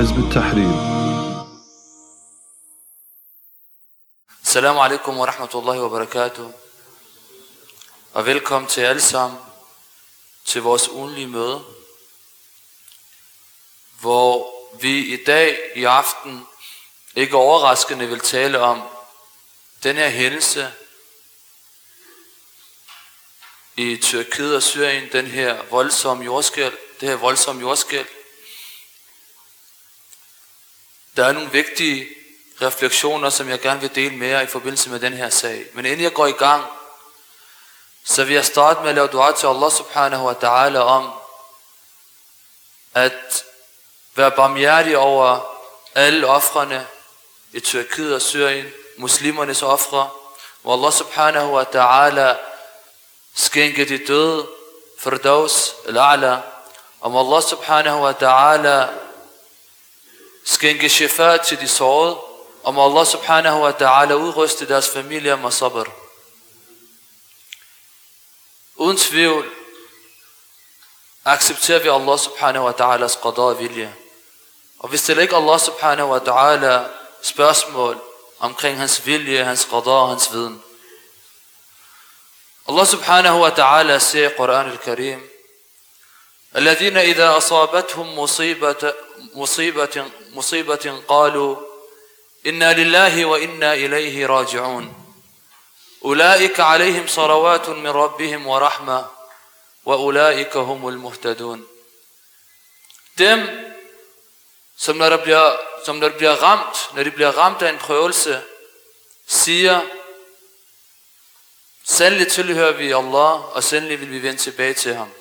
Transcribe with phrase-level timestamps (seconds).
[0.00, 0.96] حزب التحرير
[4.46, 6.50] Assalamu alaikum wa rahmatullahi wa barakatuh.
[8.12, 9.38] Og velkommen til alle sammen
[10.44, 11.64] til vores ugenlige møde,
[14.00, 16.46] hvor vi i dag i aften
[17.14, 18.82] ikke overraskende vil tale om
[19.82, 20.72] den her hændelse
[23.76, 28.06] i Tyrkiet og Syrien, den her voldsomme jordskæld, det her voldsomme jordskæld.
[31.17, 32.07] der er nogle vigtige
[32.61, 35.65] refleksioner, som jeg gerne vil dele med jer i forbindelse med den her sag.
[35.73, 36.65] Men inden jeg går i gang,
[38.05, 41.11] så vil jeg starte med at lave dua til Allah subhanahu wa ta'ala om
[42.93, 43.43] at
[44.15, 45.39] være barmhjertig over
[45.95, 46.87] alle offrene
[47.51, 48.65] i Tyrkiet og Syrien,
[48.97, 50.09] muslimernes ofre,
[50.61, 52.37] hvor Allah subhanahu wa ta'ala
[53.35, 54.47] skænke de døde
[54.99, 56.35] firdaus al-a'la,
[57.01, 58.89] om Allah subhanahu wa ta'ala
[60.44, 62.18] skænke shifa til de sårede,
[62.64, 65.88] om Allah subhanahu wa ta'ala udryste deres familier med sabr.
[68.76, 69.50] Uden tvivl
[71.24, 73.94] accepterer vi Allah subhanahu wa ta'alas qadar og vilje.
[74.78, 76.88] Og vi stiller ikke Allah subhanahu wa ta'ala
[77.22, 78.00] spørgsmål
[78.38, 80.62] omkring hans vilje, hans qadar og hans viden.
[82.68, 85.20] Allah subhanahu wa ta'ala siger i Quran al-Karim,
[86.56, 88.94] الذين إذا أصابتهم مصيبة
[89.33, 91.55] مصيبة مصيبة قالوا
[92.45, 94.93] إنا لله وإنا إليه راجعون
[96.05, 99.07] أولئك عليهم صلوات من ربهم ورحمة
[99.85, 101.67] وأولئك هم المهتدون
[103.17, 103.49] Dem,
[104.77, 107.77] som når, der bliver, som når der bliver ramt, når de bliver ramt af en
[107.77, 108.41] prøvelse,
[109.27, 109.81] siger,
[111.83, 115.11] sandelig tilhører vi Allah, og sandelig vil vi vende tilbage til ham.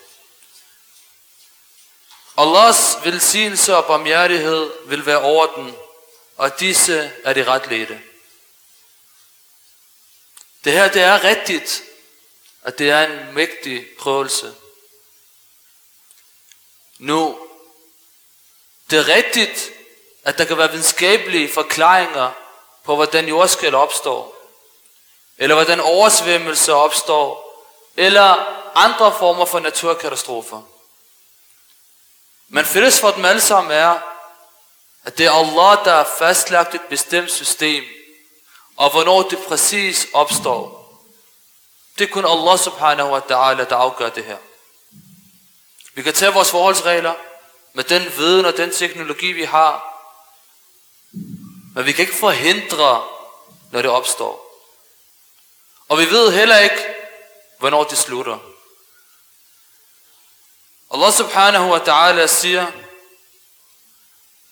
[2.40, 5.76] Allahs velsignelse og barmhjertighed vil være over den,
[6.36, 8.00] og disse er de retledte.
[10.64, 11.82] Det her, det er rigtigt,
[12.62, 14.54] at det er en mægtig prøvelse.
[16.98, 17.38] Nu,
[18.90, 19.70] det er rigtigt,
[20.24, 22.32] at der kan være videnskabelige forklaringer
[22.84, 24.36] på, hvordan jordskæld opstår,
[25.38, 27.50] eller hvordan oversvømmelser opstår,
[27.96, 30.62] eller andre former for naturkatastrofer.
[32.52, 33.98] Men fælles for dem alle sammen er,
[35.04, 37.84] at det er Allah, der har fastlagt et bestemt system,
[38.76, 40.80] og hvornår det præcis opstår.
[41.98, 44.36] Det er kun Allah subhanahu wa ta'ala, der afgør det her.
[45.94, 47.14] Vi kan tage vores forholdsregler
[47.72, 49.86] med den viden og den teknologi, vi har,
[51.74, 53.04] men vi kan ikke forhindre,
[53.72, 54.46] når det opstår.
[55.88, 56.86] Og vi ved heller ikke,
[57.58, 58.38] hvornår det slutter.
[60.94, 62.72] الله سبحانه وتعالى سيا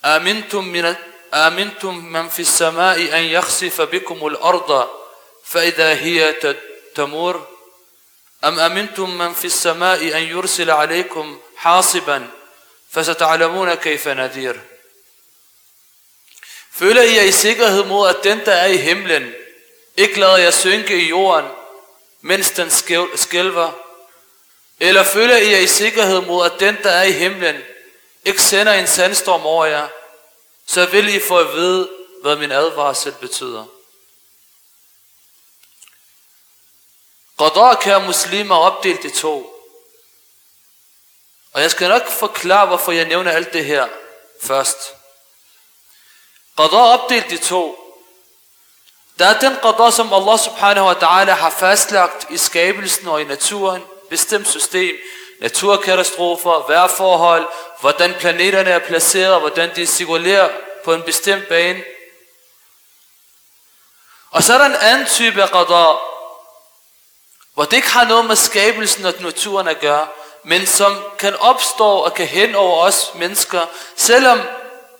[0.05, 0.95] آمنتم من
[1.33, 4.89] آمنتم من في السماء أن يخسف بكم الأرض
[5.43, 6.35] فإذا هي
[6.95, 7.47] تمور؟
[8.43, 12.27] أم أمنتم من في السماء أن يرسل عليكم حاصبا
[12.91, 14.59] فستعلمون كيف نذير؟
[16.71, 19.33] Føler I jer i sikkerhed mod, at den, der er i himlen,
[19.97, 20.51] ikke lader
[24.79, 27.61] Eller føler I jer i sikkerhed mod, at den, der er i himlen,
[28.25, 29.87] ikke sender en sandstorm over jer,
[30.67, 31.89] så vil I få at vide,
[32.21, 33.65] hvad min advarsel betyder.
[37.39, 39.55] Qadar kan muslimer opdelt i to.
[41.53, 43.87] Og jeg skal nok forklare, hvorfor jeg nævner alt det her
[44.41, 44.77] først.
[46.57, 47.85] Qadar opdelt i to.
[49.19, 53.23] Der er den qadar, som Allah subhanahu wa ta'ala har fastlagt i skabelsen og i
[53.23, 54.95] naturen, bestemt system,
[55.39, 57.47] naturkatastrofer, vejrforhold,
[57.81, 60.49] hvordan planeterne er placeret, hvordan de cirkulerer
[60.83, 61.83] på en bestemt bane.
[64.31, 65.99] Og så er der en anden type af qadar,
[67.53, 70.07] hvor det ikke har noget med skabelsen og naturen at gøre,
[70.43, 73.65] men som kan opstå og kan hen over os mennesker,
[73.95, 74.41] selvom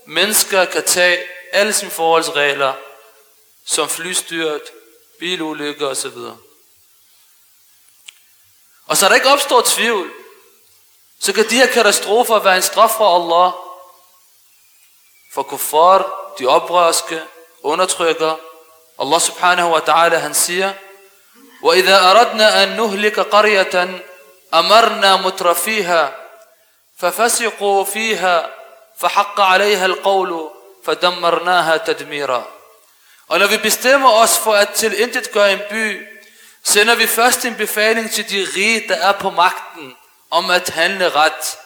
[0.06, 1.20] mennesker kan tage
[1.52, 2.74] alle sine forholdsregler,
[3.66, 4.62] som flystyrt,
[5.20, 6.18] bilulykker osv.
[8.89, 10.11] Og så der ikke opstår tvivl,
[11.21, 13.53] så kan de her katastrofer være en straf fra Allah.
[15.35, 16.07] For kuffar,
[16.39, 17.23] de oprørske,
[17.63, 18.37] undertrykker.
[18.99, 20.73] Allah subhanahu wa ta'ala, han siger,
[21.63, 24.01] وَإِذَا أَرَدْنَا أَن نُهْلِكَ قَرْيَةً
[24.55, 26.15] أَمَرْنَا مُتْرَفِيهَا
[26.99, 28.51] فَفَسِقُوا فِيهَا
[28.99, 30.51] فَحَقَّ عَلَيْهَا الْقَوْلُ
[30.85, 32.45] فَدَمَّرْنَاهَا تَدْمِيرًا
[33.29, 36.07] Og når vi bestemmer os for at til intet gøre en by,
[36.65, 39.97] sender vi først en befaling til de rige, der er på magten,
[40.31, 41.59] om at handle ret.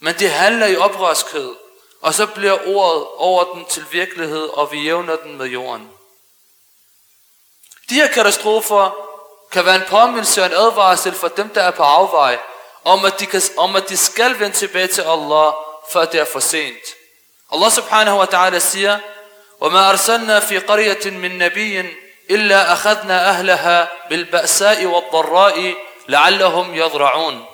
[0.00, 1.54] Men de handler i oprørskhed,
[2.02, 5.90] og så bliver ordet over den til virkelighed, og vi jævner den med jorden.
[7.90, 8.90] De her katastrofer
[9.52, 12.38] kan være en påmindelse og en advarsel for dem, der er på afvej,
[12.84, 15.52] om at de, kan, om at de skal vende tilbage til Allah,
[15.92, 16.84] før det er for sent.
[17.52, 18.98] Allah subhanahu wa ta'ala siger,
[19.60, 22.01] وَمَا أَرْسَلْنَا فِي قَرْيَةٍ مِّن نَبِيٍّ
[22.32, 25.74] إِلَّا أَخَذْنَا أَهْلَهَا بِالْبَأْسَاءِ وَالضَّرَّاءِ
[26.08, 27.46] لَعَلَّهُمْ يَضْرَعُونَ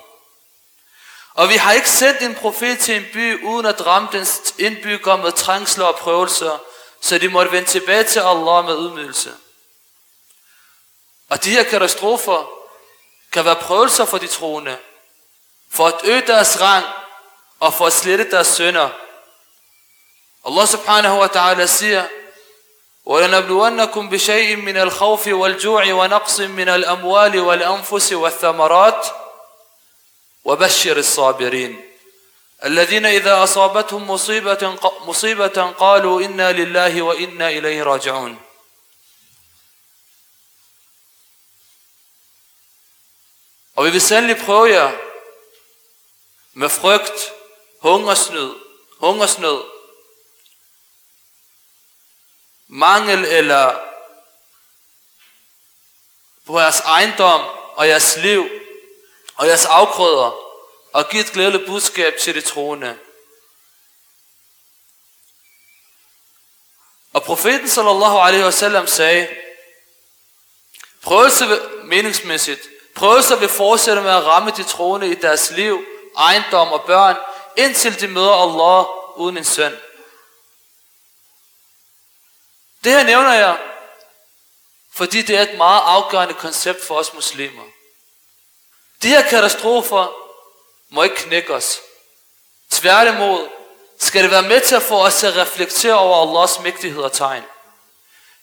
[1.33, 5.15] Og vi har ikke sendt en profet til en by, uden at ramme dens indbygger
[5.15, 6.57] med trængsler og prøvelser,
[7.01, 9.33] så de måtte vende tilbage til Allah med ydmygelse.
[11.29, 12.49] Og de her katastrofer
[13.31, 14.77] kan være prøvelser for de troende,
[15.71, 16.85] for at øge deres rang
[17.59, 18.89] og for at slette deres sønder.
[20.45, 22.07] Allah subhanahu wa ta'ala siger,
[23.04, 29.06] وَلَنَبْلُوَنَّكُمْ بِشَيْءٍ مِّنَ الْخَوْفِ وَالْجُوعِ وَنَقْصٍ مِّنَ الْأَمْوَالِ وَالْأَنفُسِ وَالثَّمَرَاتِ.
[30.44, 31.90] وبشر الصابرين
[32.64, 38.40] الذين إذا أصابتهم مصيبة, مصيبة قالوا إنا لله وإنا إليه راجعون.
[43.76, 44.92] Og vi vil sandelig prøve jer
[46.54, 47.32] med frygt,
[47.80, 48.54] hungersnød,
[48.98, 49.62] hungersnød,
[52.70, 53.80] mangel eller
[56.46, 57.40] på jeres ejendom
[57.74, 58.48] og jeres liv
[59.36, 60.30] og jeres afgrøder,
[60.92, 62.98] og giv et glædeligt budskab til de troende.
[67.12, 69.28] Og profeten sallallahu alaihi wasallam sagde,
[71.02, 75.84] prøvelse meningsmæssigt, prøvelser vil fortsætte med at ramme de troende i deres liv,
[76.18, 77.16] ejendom og børn,
[77.56, 79.76] indtil de møder Allah uden en søn.
[82.84, 83.58] Det her nævner jeg,
[84.94, 87.62] fordi det er et meget afgørende koncept for os muslimer.
[89.02, 90.14] De her katastrofer
[90.88, 91.80] må ikke knække os.
[92.70, 93.48] Tværtimod
[93.98, 97.12] skal det være med til at få os til at reflektere over Allahs mægtighed og
[97.12, 97.44] tegn.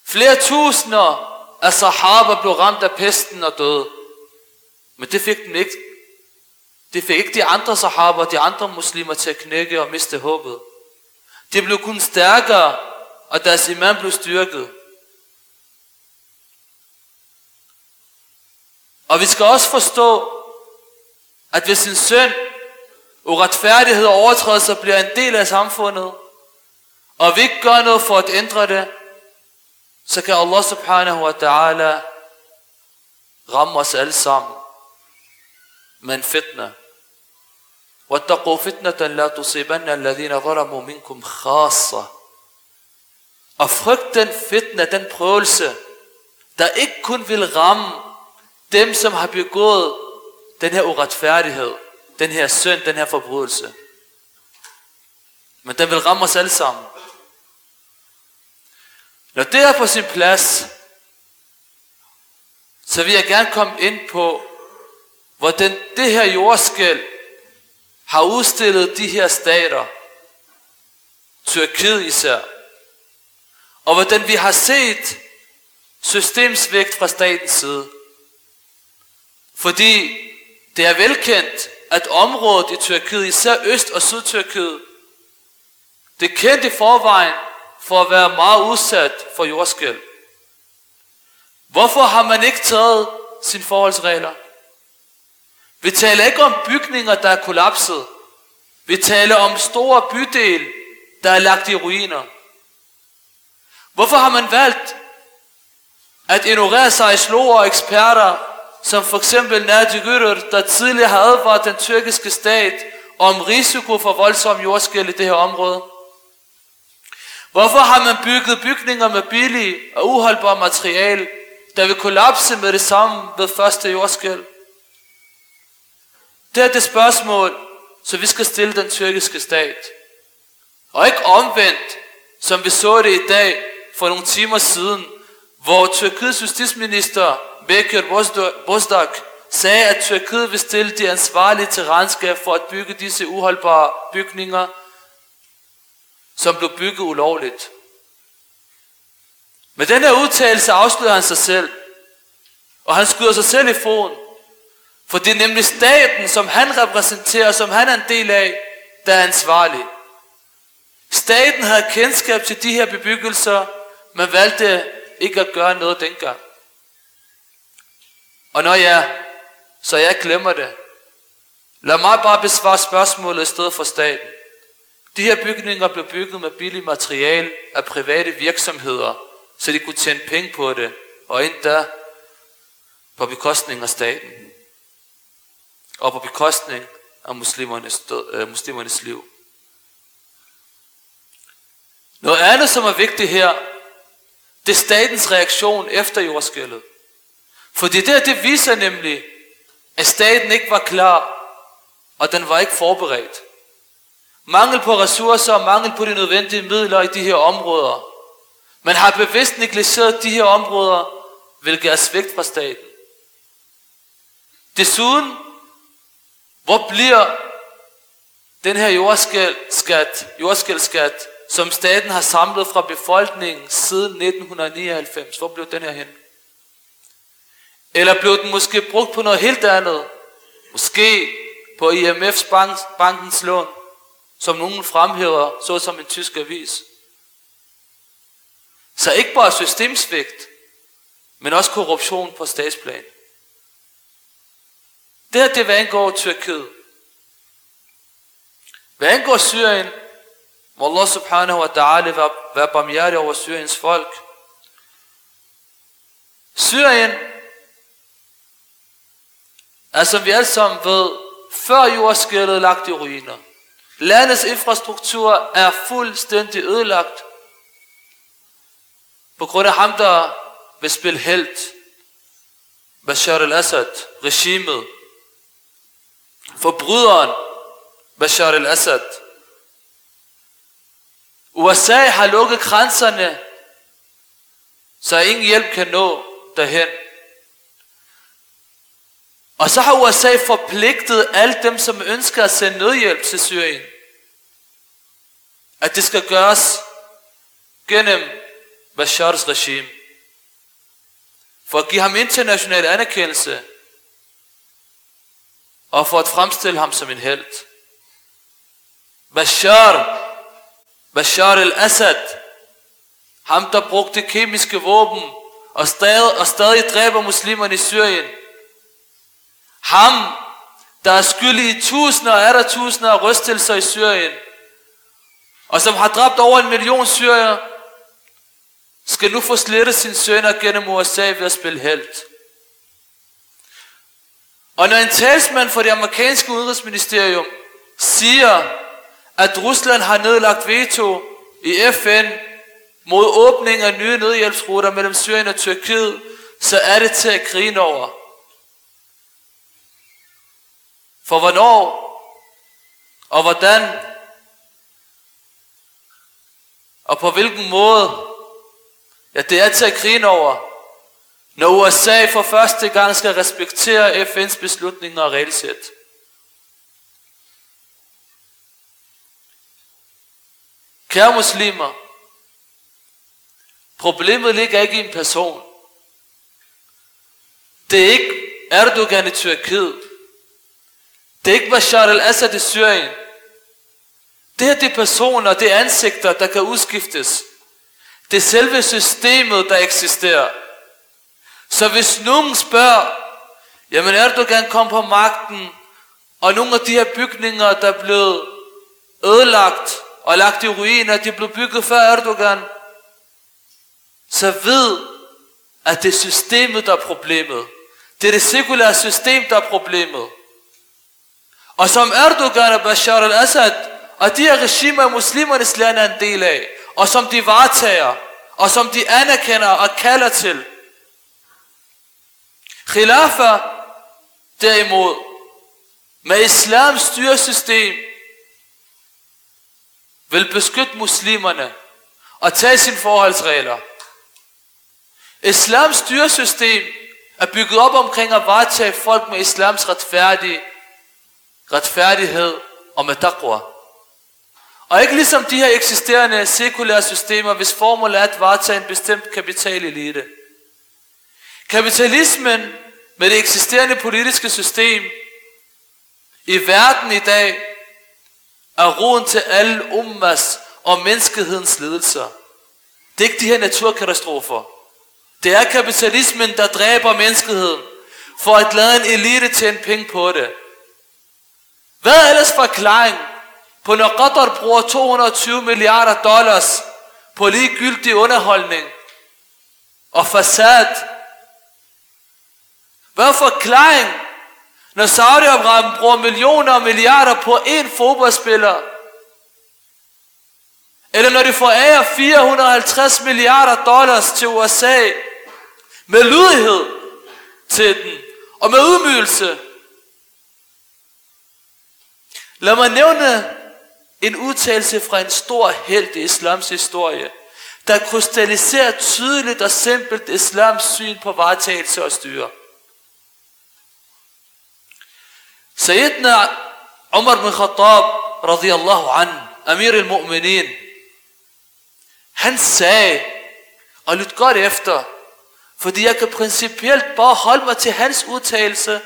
[0.07, 3.89] Flere tusinder af sahaba blev ramt af pesten og døde.
[4.97, 5.71] Men det fik, den ikke,
[6.93, 10.19] det fik ikke de andre sahaba og de andre muslimer til at knække og miste
[10.19, 10.59] håbet.
[11.53, 12.77] De blev kun stærkere,
[13.28, 14.70] og deres iman blev styrket.
[19.08, 20.42] Og vi skal også forstå,
[21.52, 22.32] at hvis en synd,
[23.24, 26.14] uretfærdighed og overtrædelser bliver en del af samfundet,
[27.18, 28.90] og vi ikke gør noget for at ændre det,
[30.06, 32.00] så kan Allah subhanahu wa ta'ala
[33.54, 34.54] ramme os alle sammen
[36.00, 36.72] med en fitna.
[38.12, 42.15] واتقوا فتنة لا تصيبن الذين ظلموا منكم خاصة.
[43.57, 45.75] og frygt den fitne, den prøvelse,
[46.57, 47.91] der ikke kun vil ramme
[48.71, 49.97] dem, som har begået
[50.61, 51.75] den her uretfærdighed,
[52.19, 53.73] den her synd, den her forbrydelse.
[55.63, 56.85] Men den vil ramme os alle sammen.
[59.33, 60.65] Når det er på sin plads,
[62.85, 64.43] så vil jeg gerne komme ind på,
[65.37, 67.03] hvordan det her jordskæld
[68.05, 69.85] har udstillet de her stater,
[71.45, 72.41] Tyrkiet især,
[73.87, 75.19] og hvordan vi har set
[76.01, 77.89] systemsvægt fra statens side.
[79.55, 80.17] Fordi
[80.77, 84.81] det er velkendt, at området i Tyrkiet, især Øst- og Sydtyrkiet,
[86.19, 87.33] det er kendt i forvejen
[87.81, 90.01] for at være meget udsat for jordskæld.
[91.67, 93.09] Hvorfor har man ikke taget
[93.43, 94.33] sine forholdsregler?
[95.81, 98.05] Vi taler ikke om bygninger, der er kollapset.
[98.85, 100.73] Vi taler om store bydel,
[101.23, 102.36] der er lagt i ruiner.
[103.97, 104.95] Hvorfor har man valgt
[106.29, 108.35] at ignorere sig i og eksperter,
[108.83, 112.73] som for eksempel Nadi Gürür, der tidligere har advaret den tyrkiske stat
[113.19, 115.83] om risiko for voldsom jordskæld i det her område?
[117.51, 121.27] Hvorfor har man bygget bygninger med billige og uholdbare materiale,
[121.75, 124.43] der vil kollapse med det samme ved første jordskæld?
[126.55, 127.57] Det er det spørgsmål,
[128.05, 129.77] så vi skal stille den tyrkiske stat.
[130.93, 131.97] Og ikke omvendt,
[132.41, 135.05] som vi så det i dag for nogle timer siden,
[135.63, 138.01] hvor Tyrkiets justitsminister Bekir
[138.65, 139.09] Bozdak
[139.51, 144.67] sagde, at Tyrkiet vil stille de ansvarlige til regnskab for at bygge disse uholdbare bygninger,
[146.37, 147.69] som blev bygget ulovligt.
[149.75, 151.69] Med den her udtalelse afslører han sig selv,
[152.85, 154.17] og han skyder sig selv i foden,
[155.07, 158.59] for det er nemlig staten, som han repræsenterer, som han er en del af,
[159.05, 159.85] der er ansvarlig.
[161.11, 163.65] Staten havde kendskab til de her bebyggelser,
[164.17, 166.39] men valgte ikke at gøre noget dengang.
[168.53, 169.25] Og når jeg,
[169.81, 170.75] så jeg glemmer det,
[171.81, 174.27] lad mig bare besvare spørgsmålet i stedet for staten.
[175.17, 179.13] De her bygninger blev bygget med billig material af private virksomheder,
[179.59, 180.93] så de kunne tjene penge på det,
[181.27, 181.85] og endda
[183.17, 184.51] på bekostning af staten,
[185.99, 186.85] og på bekostning
[187.25, 189.29] af muslimernes, død, øh, muslimernes liv.
[192.19, 193.76] Noget andet, som er vigtigt her,
[194.67, 196.81] det er statens reaktion efter jordskælvet.
[197.73, 199.23] For det, det viser nemlig,
[199.97, 201.33] at staten ikke var klar,
[202.17, 203.41] og den var ikke forberedt.
[204.45, 208.05] Mangel på ressourcer og mangel på de nødvendige midler i de her områder.
[208.83, 211.25] Man har bevidst negligeret de her områder,
[211.61, 212.85] hvilket er svigt fra staten.
[214.77, 215.37] Desuden,
[216.63, 217.35] hvor bliver
[218.63, 225.81] den her jordskældskat, jordskældskat, som staten har samlet fra befolkningen siden 1999, hvor blev den
[225.81, 226.07] her hen?
[227.93, 230.09] Eller blev den måske brugt på noget helt andet?
[230.71, 231.33] Måske
[231.79, 233.67] på IMF's bank, bankens lån,
[234.39, 236.83] som nogen fremhæver, så som en tysk avis.
[238.95, 240.47] Så ikke bare systemsvigt,
[241.39, 243.03] men også korruption på statsplan.
[245.33, 246.69] Det her, det hvad angår Tyrkiet.
[248.97, 249.87] Hvad angår Syrien,
[250.77, 252.11] må Allah subhanahu wa ta'ala
[252.55, 254.07] være barmhjertig over Syriens folk.
[256.55, 257.19] Syrien er,
[259.93, 261.11] altså, som vi alle sammen ved,
[261.51, 263.37] før jordskældet lagt i ruiner.
[263.97, 267.23] Landets infrastruktur er fuldstændig ødelagt
[269.37, 270.33] på grund af ham, der
[270.81, 271.73] vil spille helt.
[273.07, 273.91] Bashar al-Assad,
[274.23, 274.87] regimet,
[276.57, 277.31] forbryderen
[278.19, 279.26] Bashar al-Assad.
[281.57, 283.39] USA har lukket grænserne,
[285.01, 286.23] så ingen hjælp kan nå
[286.57, 286.87] derhen.
[289.57, 293.81] Og så har USA forpligtet alle dem, som ønsker at sende nødhjælp til Syrien,
[295.81, 296.79] at det skal gøres
[297.87, 298.29] gennem
[298.95, 299.87] Bashars regime.
[301.67, 303.63] For at give ham international anerkendelse,
[305.91, 307.45] og for at fremstille ham som en held.
[309.33, 310.26] Bashar,
[311.17, 312.15] Bashar al-Assad,
[313.43, 315.23] ham der brugte kemiske våben
[315.73, 318.25] og stadig, og stadig dræber muslimerne i Syrien.
[319.81, 320.33] Ham,
[321.05, 324.31] der er skyldig i tusinder og er der tusinder af rystelser i Syrien,
[325.67, 327.57] og som har dræbt over en million syrier,
[329.07, 332.07] skal nu få slettet sine sønner gennem USA ved at spille held.
[334.75, 337.45] Og når en talsmand for det amerikanske udenrigsministerium
[337.99, 338.86] siger,
[339.37, 341.21] at Rusland har nedlagt veto
[341.63, 342.25] i FN
[343.05, 346.21] mod åbning af nye nødhjælpsruter mellem Syrien og Tyrkiet,
[346.61, 348.09] så er det til at grine over.
[351.25, 352.03] For hvornår
[353.29, 353.99] og hvordan
[357.03, 358.27] og på hvilken måde,
[359.35, 360.55] ja det er til at grine over,
[361.55, 365.91] når USA for første gang skal respektere FN's beslutninger og regelsæt.
[371.09, 371.93] Kære muslimer,
[373.97, 375.63] problemet ligger ikke i en person.
[377.91, 380.01] Det er ikke Erdogan i Tyrkiet.
[381.45, 383.09] Det er ikke Bashar al-Assad i Syrien.
[384.59, 387.43] Det her det er personer, det er ansigter, der kan udskiftes.
[388.31, 390.49] Det er selve systemet, der eksisterer.
[391.69, 393.11] Så hvis nogen spørger,
[393.91, 395.69] jamen Erdogan kom på magten,
[396.41, 398.47] og nogle af de her bygninger, der er blevet
[399.25, 402.59] ødelagt og lagt i ruiner, de blev bygget før Erdogan,
[404.31, 404.99] så ved,
[405.85, 407.67] at det er systemet, der er problemet.
[408.21, 410.29] Det er det sekulære system, der er problemet.
[411.77, 413.73] Og som Erdogan og Bashar al-Assad
[414.17, 418.15] og de her regimer, muslimernes land er en del af, og som de varetager,
[418.55, 420.65] og som de anerkender og kalder til,
[422.87, 423.57] Khilafa
[424.61, 425.15] derimod,
[426.23, 427.95] med islams styresystem,
[430.29, 431.73] vil beskytte muslimerne
[432.39, 433.77] og tage sine forholdsregler.
[435.43, 436.83] Islams styresystem
[437.37, 440.61] er bygget op omkring at varetage folk med islams retfærdig,
[441.71, 442.61] retfærdighed
[442.95, 443.59] og med taqwa.
[444.89, 449.31] Og ikke ligesom de her eksisterende sekulære systemer, hvis formål er at varetage en bestemt
[449.31, 450.25] kapitalelite.
[451.69, 452.73] Kapitalismen
[453.17, 455.03] med det eksisterende politiske system
[456.45, 457.76] i verden i dag
[458.77, 462.27] er roden til alle ummas og menneskehedens ledelser.
[463.17, 464.63] Det er ikke de her naturkatastrofer.
[465.43, 467.81] Det er kapitalismen, der dræber menneskeheden
[468.39, 470.51] for at lade en elite tjene penge på det.
[472.01, 473.17] Hvad er ellers forklaring
[473.83, 476.83] på når Qatar bruger 220 milliarder dollars
[477.35, 478.89] på ligegyldig underholdning
[480.11, 480.95] og facade?
[483.13, 484.13] Hvad er forklaring,
[484.97, 488.75] når Saudi-Arabien bruger millioner og milliarder på én fodboldspiller?
[491.13, 495.09] Eller når de forærer 450 milliarder dollars til USA
[496.07, 496.85] med lydighed
[497.69, 498.17] til den
[498.59, 499.57] og med udmygelse.
[502.59, 503.55] Lad mig nævne
[504.21, 507.31] en udtalelse fra en stor held i islams historie,
[507.87, 512.49] der krystalliserer tydeligt og simpelt islams syn på varetagelse og styre.
[515.77, 516.49] Sayyidina
[517.17, 518.03] Umar bin Khattab
[518.43, 519.29] radiyallahu an,
[519.65, 520.67] Amir al-Mu'minin,
[522.33, 523.25] han sagde,
[524.05, 525.03] og lyt godt efter,
[525.79, 529.01] fordi jeg kan principielt bare holde mig til hans udtalelse,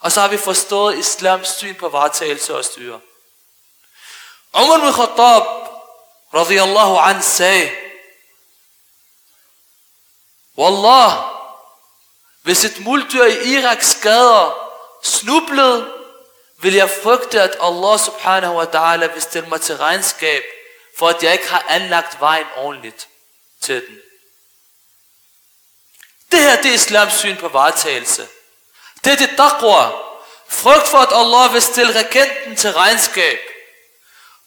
[0.00, 3.00] og så har vi forstået islams syn på varetagelse og styre.
[4.54, 5.42] Umar bin Khattab,
[6.34, 7.70] radiyallahu an, sagde,
[10.58, 11.12] Wallah,
[12.42, 14.70] hvis et muldyr i Iraks gader
[15.02, 16.03] snublede,
[16.64, 20.42] vil jeg frygte, at Allah subhanahu wa ta'ala vil stille mig til regnskab,
[20.98, 23.08] for at jeg ikke har anlagt vejen ordentligt
[23.60, 23.98] til den.
[26.32, 28.28] Det her, det er islams syn på varetagelse.
[29.04, 29.90] Det er det taqwa.
[30.48, 33.38] Frygt for, at Allah vil stille regenten til regnskab.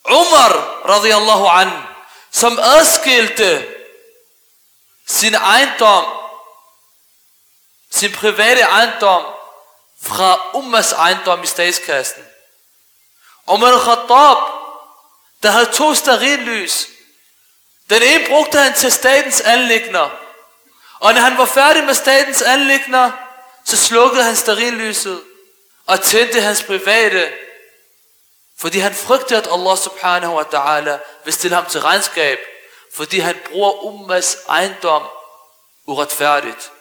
[0.06, 0.52] Umar,
[0.90, 1.72] radiyallahu an,
[2.32, 3.68] som adskilte
[5.08, 6.06] sin ejendom,
[7.92, 9.37] sin private ejendom,
[10.01, 12.25] fra Ummas ejendom i statskassen.
[13.48, 14.38] Umar Khattab,
[15.44, 16.88] der havde to sterillys.
[17.89, 20.10] Den ene brugte han til statens anlægner.
[21.00, 23.12] Og når han var færdig med statens anlægner,
[23.66, 25.24] så slukkede han sterillyset
[25.86, 27.34] og tændte hans private,
[28.60, 32.39] fordi han frygtede, at Allah subhanahu wa ta'ala vil stille ham til regnskab,
[32.96, 35.03] fordi han bruger ummas ejendom
[35.86, 36.72] uretfærdigt.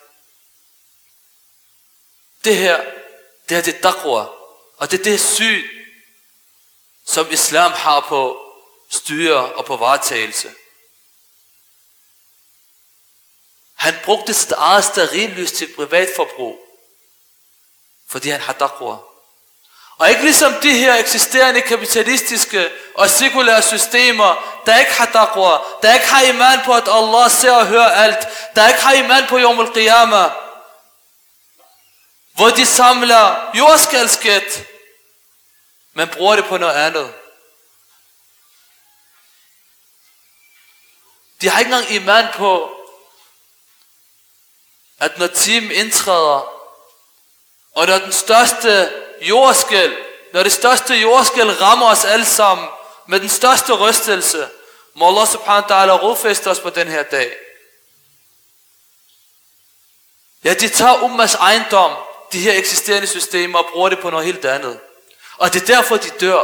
[2.44, 2.81] Det her,
[3.48, 4.26] det er det taqwa,
[4.76, 5.62] og det er det syn,
[7.06, 8.46] som islam har på
[8.90, 10.50] styre og på varetagelse.
[13.74, 16.59] Han brugte sit eget sterillys til privatforbrug,
[18.09, 18.96] fordi han har taqwa.
[19.98, 25.94] Og ikke ligesom de her eksisterende kapitalistiske og sekulære systemer, der ikke har taqwa, der
[25.94, 29.38] ikke har iman på, at Allah ser og hører alt, der ikke har iman på
[29.38, 30.45] Yom al-Qiyamah,
[32.37, 34.66] hvor de samler jordskalsket,
[35.92, 37.14] men bruger det på noget andet.
[41.40, 42.81] De har ikke engang iman på,
[44.99, 46.53] at når timen indtræder,
[47.75, 49.96] og når den største jordskæl,
[50.33, 52.68] når det største jordskæl rammer os alle sammen,
[53.07, 54.49] med den største rystelse,
[54.94, 57.37] må Allah subhanahu wa ta'ala rodfæste os på den her dag.
[60.44, 64.44] Ja, de tager ummas ejendom, de her eksisterende systemer, og bruger det på noget helt
[64.44, 64.80] andet.
[65.36, 66.40] Og det er derfor, de dør.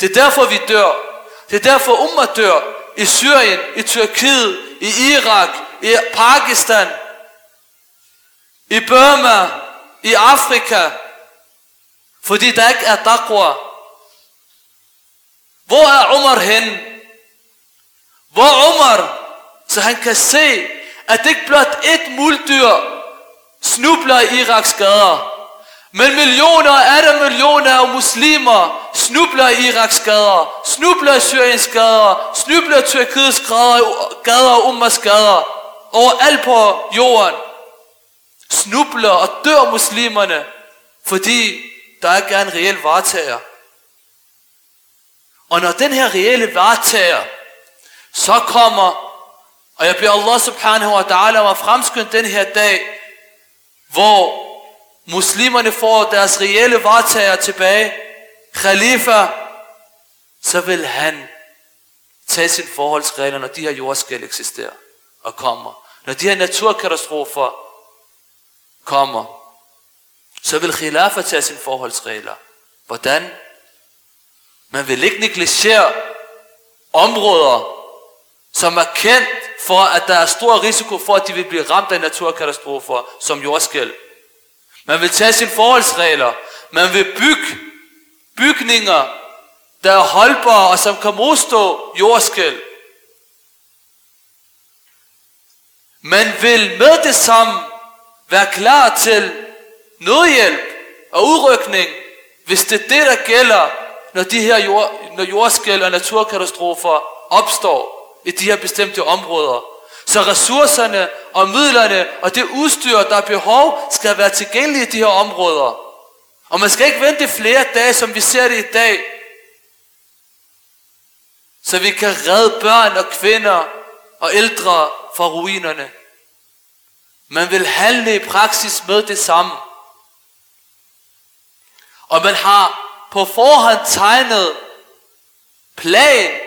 [0.00, 0.92] Det er derfor, vi dør.
[1.50, 2.60] Det er derfor, umma dør.
[2.96, 5.48] I Syrien, i Tyrkiet, i Irak,
[5.82, 6.88] i Pakistan,
[8.70, 9.50] i Burma,
[10.02, 10.90] i Afrika,
[12.24, 13.54] fordi der ikke er taqwa.
[15.66, 16.78] Hvor er Umar hen?
[18.32, 19.18] Hvor er Umar?
[19.68, 20.68] Så han kan se,
[21.06, 22.97] at det ikke blot et muldyr
[23.62, 25.32] snubler i Iraks gader,
[25.92, 32.30] men millioner er der millioner af muslimer snubler i Iraks gader, snubler i Syriens gader,
[32.34, 35.48] snubler i Tyrkiets gader, gader og Ummas gader,
[35.92, 37.34] overalt på jorden
[38.50, 40.44] snubler og dør muslimerne,
[41.06, 41.62] fordi
[42.02, 43.38] der ikke er en reel varetager.
[45.50, 47.24] Og når den her reelle varetager
[48.14, 49.14] så kommer,
[49.76, 52.97] og jeg beder Allah subhanahu wa ta'ala om at fremskynde den her dag,
[53.88, 54.48] hvor
[55.04, 57.94] muslimerne får deres reelle varetager tilbage,
[58.54, 59.28] khalifa,
[60.42, 61.28] så vil han
[62.26, 64.72] tage sin forholdsregler, når de her jordskæl eksisterer
[65.22, 65.88] og kommer.
[66.06, 67.50] Når de her naturkatastrofer
[68.84, 69.52] kommer,
[70.42, 72.34] så vil khilafa tage sine forholdsregler.
[72.86, 73.30] Hvordan?
[74.70, 75.92] Man vil ikke negligere
[76.92, 77.77] områder,
[78.58, 79.28] som er kendt
[79.60, 83.42] for, at der er stor risiko for, at de vil blive ramt af naturkatastrofer som
[83.42, 83.94] jordskæl.
[84.84, 86.32] Man vil tage sine forholdsregler.
[86.70, 87.58] Man vil bygge
[88.36, 89.08] bygninger,
[89.84, 92.60] der er holdbare og som kan modstå jordskæl.
[96.00, 97.60] Man vil med det samme
[98.28, 99.46] være klar til
[99.98, 100.60] nødhjælp
[101.12, 101.88] og udrykning,
[102.46, 103.70] hvis det er det, der gælder,
[104.14, 107.97] når de her jord, når jordskæl og naturkatastrofer opstår
[108.28, 109.64] i de her bestemte områder.
[110.06, 114.96] Så ressourcerne og midlerne og det udstyr, der er behov, skal være tilgængelige i de
[114.96, 115.70] her områder.
[116.48, 119.00] Og man skal ikke vente flere dage, som vi ser det i dag,
[121.64, 123.68] så vi kan redde børn og kvinder
[124.20, 125.90] og ældre fra ruinerne.
[127.28, 129.52] Man vil handle i praksis med det samme.
[132.08, 134.56] Og man har på forhånd tegnet
[135.76, 136.40] plan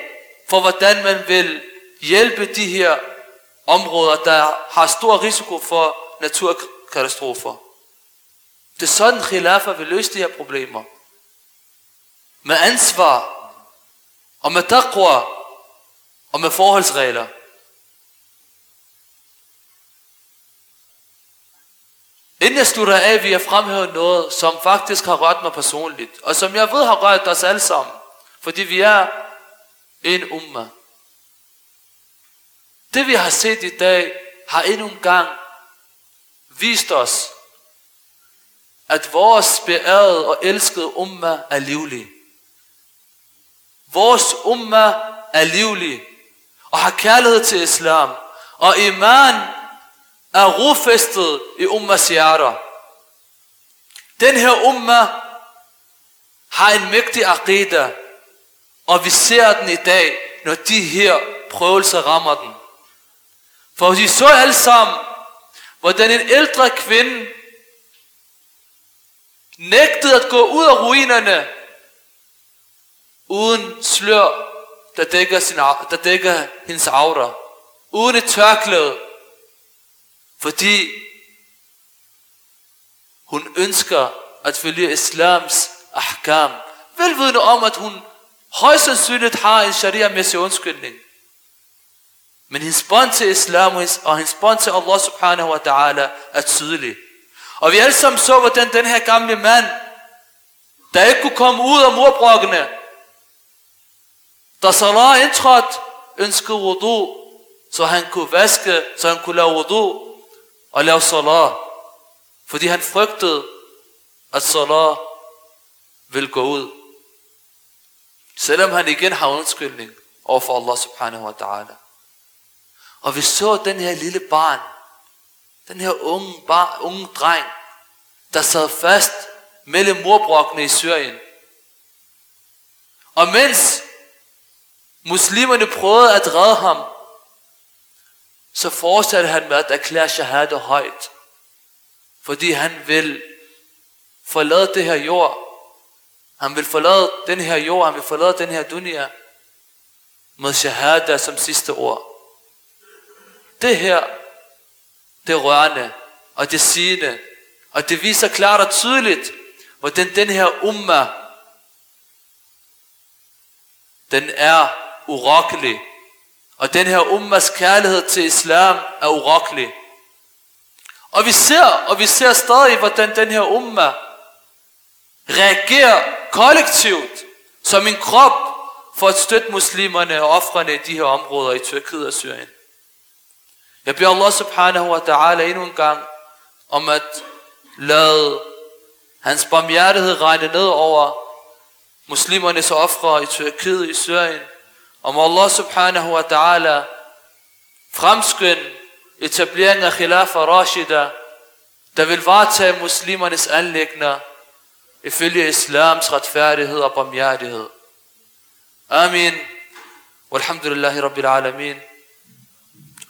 [0.50, 1.71] for, hvordan man vil
[2.02, 3.00] hjælpe de her
[3.68, 7.56] områder, der har stor risiko for naturkatastrofer.
[8.76, 10.84] Det er sådan, khilafa vil løse de her problemer.
[12.44, 13.38] Med ansvar,
[14.40, 15.24] og med taqwa,
[16.32, 17.28] og med forholdsregler.
[22.42, 26.36] Inden jeg slutter af, vil jeg fremhæve noget, som faktisk har rørt mig personligt, og
[26.36, 27.96] som jeg ved har rørt os alle sammen,
[28.42, 29.08] fordi vi er
[30.04, 30.70] en umma.
[32.94, 34.14] Det vi har set i dag,
[34.48, 35.30] har endnu en gang
[36.50, 37.30] vist os,
[38.90, 42.08] at vores beærede og elskede umma er livlig.
[43.94, 44.94] Vores umma
[45.34, 46.04] er livlig
[46.72, 48.16] og har kærlighed til islam.
[48.58, 49.36] Og iman
[50.34, 52.54] er rofæstet i ummas hjerter.
[54.20, 55.08] Den her umma
[56.50, 57.92] har en mægtig akida,
[58.88, 61.20] og vi ser den i dag, når de her
[61.52, 62.61] prøvelser rammer den.
[63.82, 64.96] For de så alle sammen,
[65.80, 67.28] hvordan en ældre kvinde
[69.58, 71.48] nægtede at gå ud af ruinerne,
[73.28, 74.30] uden slør,
[74.98, 77.34] der dækker, sin, der dækker hendes aura,
[77.91, 79.00] uden et tørklæde,
[80.41, 80.89] fordi
[83.26, 84.10] hun ønsker
[84.44, 86.52] at følge islams ahkam,
[86.98, 88.02] velvidende om, at hun
[88.54, 90.96] højst sandsynligt har en sharia-mæssig undskyldning.
[92.52, 96.96] Men hendes bånd til islam og hendes bånd til Allah subhanahu wa ta'ala er tydelig.
[97.60, 99.66] Og vi alle sammen så, hvordan den her gamle mand,
[100.94, 102.70] der ikke kunne komme ud af morbrokkene,
[104.64, 105.80] da Salah indtrådte,
[106.18, 107.18] ønskede wudu,
[107.74, 110.16] så han kunne vaske, så han kunne lave wudu
[110.72, 111.52] og lave Salah.
[112.50, 113.46] Fordi han frygtede,
[114.34, 114.96] at Salah
[116.10, 116.72] ville gå ud.
[118.38, 119.92] Selvom han igen har undskyldning
[120.26, 121.81] overfor Allah subhanahu wa ta'ala.
[123.02, 124.60] Og vi så den her lille barn,
[125.68, 127.46] den her unge, bar, unge dreng,
[128.34, 129.12] der sad fast
[129.66, 131.20] mellem morbrokkene i Syrien.
[133.16, 133.82] Og mens
[135.04, 136.84] muslimerne prøvede at redde ham,
[138.54, 141.10] så fortsatte han med at erklære shahada højt.
[142.24, 143.24] Fordi han vil
[144.26, 145.38] forlade det her jord.
[146.40, 149.10] Han vil forlade den her jord, han vil forlade den her dunia
[150.36, 152.11] med shahada som sidste ord.
[153.62, 154.04] Det her,
[155.28, 155.93] det er rørende,
[156.36, 157.19] og det sigende,
[157.71, 159.32] og det viser klart og tydeligt,
[159.80, 161.08] hvordan den her umma,
[164.12, 164.67] den er
[165.08, 165.82] urokkelig.
[166.58, 169.74] Og den her ummas kærlighed til islam er urokkelig.
[171.12, 173.93] Og vi ser, og vi ser stadig, hvordan den her umma
[175.30, 177.24] reagerer kollektivt
[177.63, 178.56] som en krop
[178.95, 182.50] for at støtte muslimerne og offrene i de her områder i Tyrkiet og Syrien.
[183.86, 186.04] Jeg beder Allah subhanahu wa ta'ala endnu en gang
[186.70, 187.24] om at
[187.78, 188.41] lade
[189.20, 191.13] hans barmhjertighed regne ned over
[192.08, 194.41] muslimernes ofre i Tyrkiet i Syrien.
[195.04, 196.84] Om Allah subhanahu wa ta'ala
[197.94, 198.72] fremskynde
[199.20, 201.10] etablering af khilafa rashida,
[201.98, 204.20] der vil varetage muslimernes anlægner
[205.04, 207.70] ifølge islams retfærdighed og barmhjertighed.
[208.89, 209.34] Amin.
[210.32, 211.82] Walhamdulillahi rabbil alamin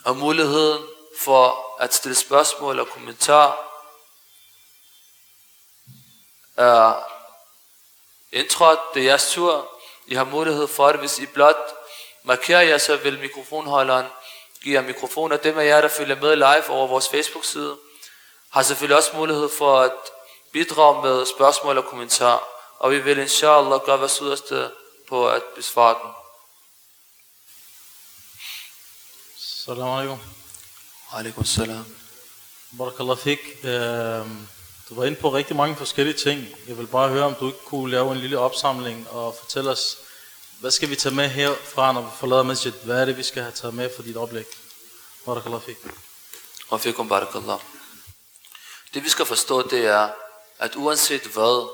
[0.06, 0.84] og muligheden
[1.20, 3.54] for at stille spørgsmål og kommentarer
[6.58, 7.04] er
[8.32, 8.80] indtrådt.
[8.94, 9.68] Det er jeres tur.
[10.08, 11.00] I har mulighed for det.
[11.00, 11.76] Hvis I blot
[12.24, 14.06] markerer jer, så vil mikrofonholderen
[14.64, 15.32] give jer mikrofon.
[15.32, 17.78] Og dem af jer, der følger med live over vores Facebook-side,
[18.52, 19.94] har selvfølgelig også mulighed for at
[20.52, 22.48] bidrage med spørgsmål og kommentarer.
[22.80, 24.72] Og vi vil inshallah gøre vores yderste
[25.10, 26.21] på at besvare dem.
[29.66, 30.20] Salam alaikum.
[31.12, 31.86] Alaikum salam.
[32.78, 33.40] Barakallah fik.
[34.90, 36.48] Du var inde på rigtig mange forskellige ting.
[36.68, 39.98] Jeg vil bare høre, om du ikke kunne lave en lille opsamling og fortælle os,
[40.60, 42.72] hvad skal vi tage med herfra, når vi forlader masjid?
[42.72, 44.46] Hvad er det, vi skal have taget med for dit oplæg?
[45.26, 45.78] Barakallah fik.
[46.70, 47.60] Og fikum barakallah.
[48.94, 50.10] Det vi skal forstå, det er,
[50.60, 51.70] at uanset hvad,